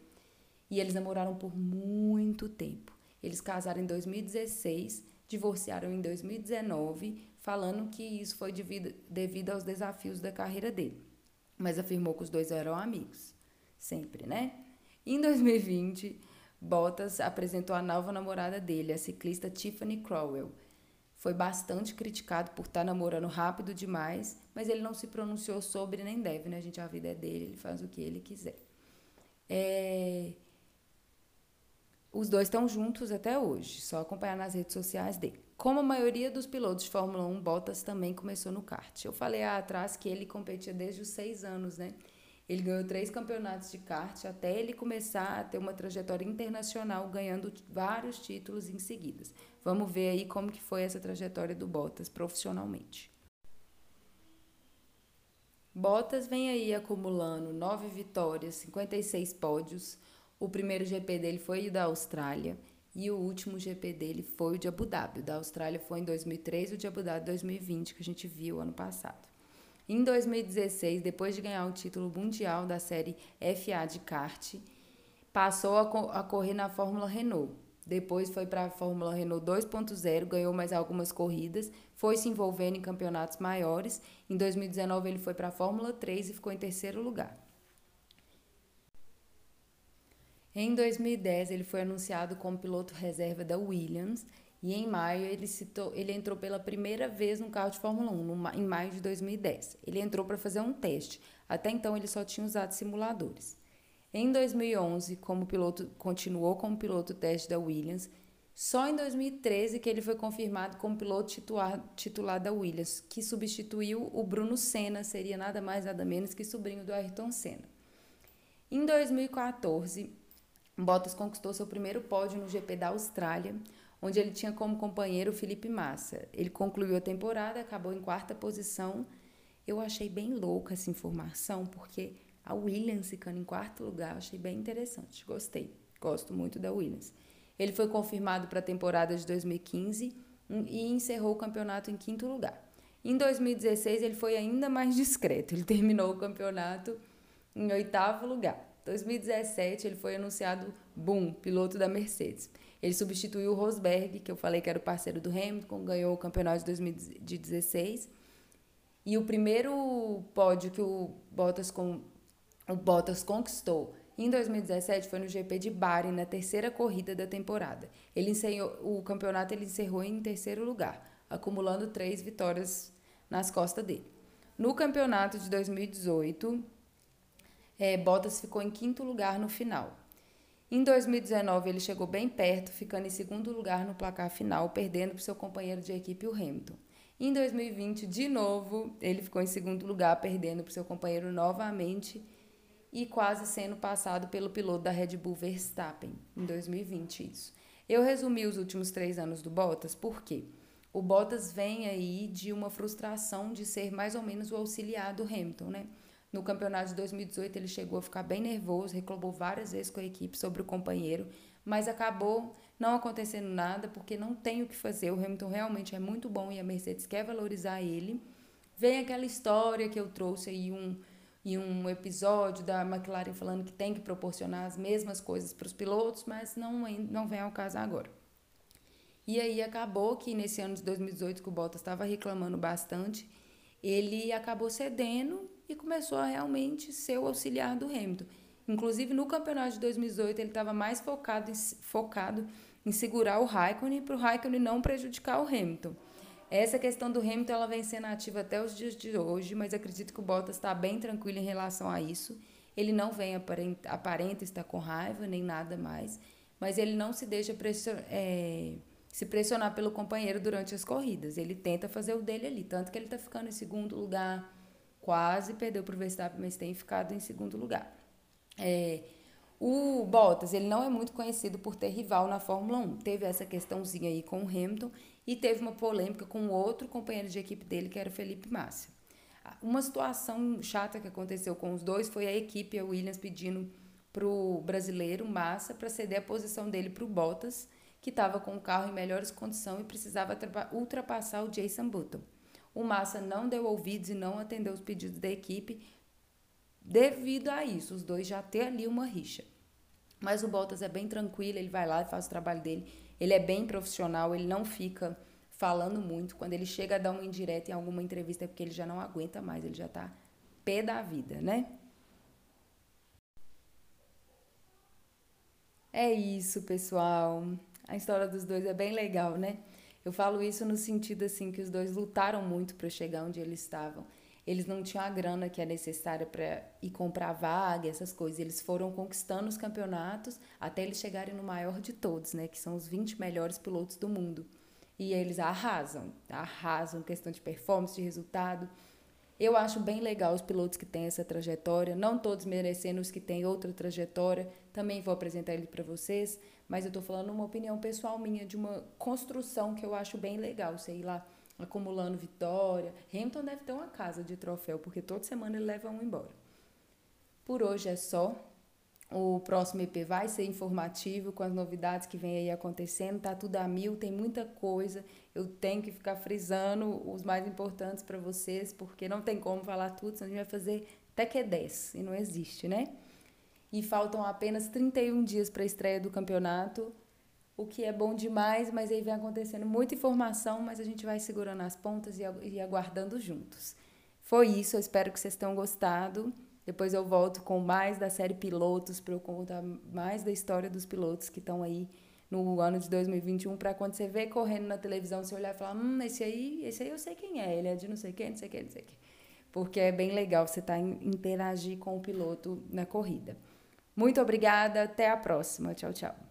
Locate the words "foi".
8.36-8.52, 21.20-21.34, 50.60-50.82, 61.38-61.68, 64.24-64.56, 65.78-66.00, 78.30-78.46, 81.96-82.16, 85.18-85.34, 91.64-91.80, 110.02-110.16, 137.72-137.88, 144.14-144.36, 149.96-150.16, 165.08-165.18, 282.08-282.26, 384.22-384.48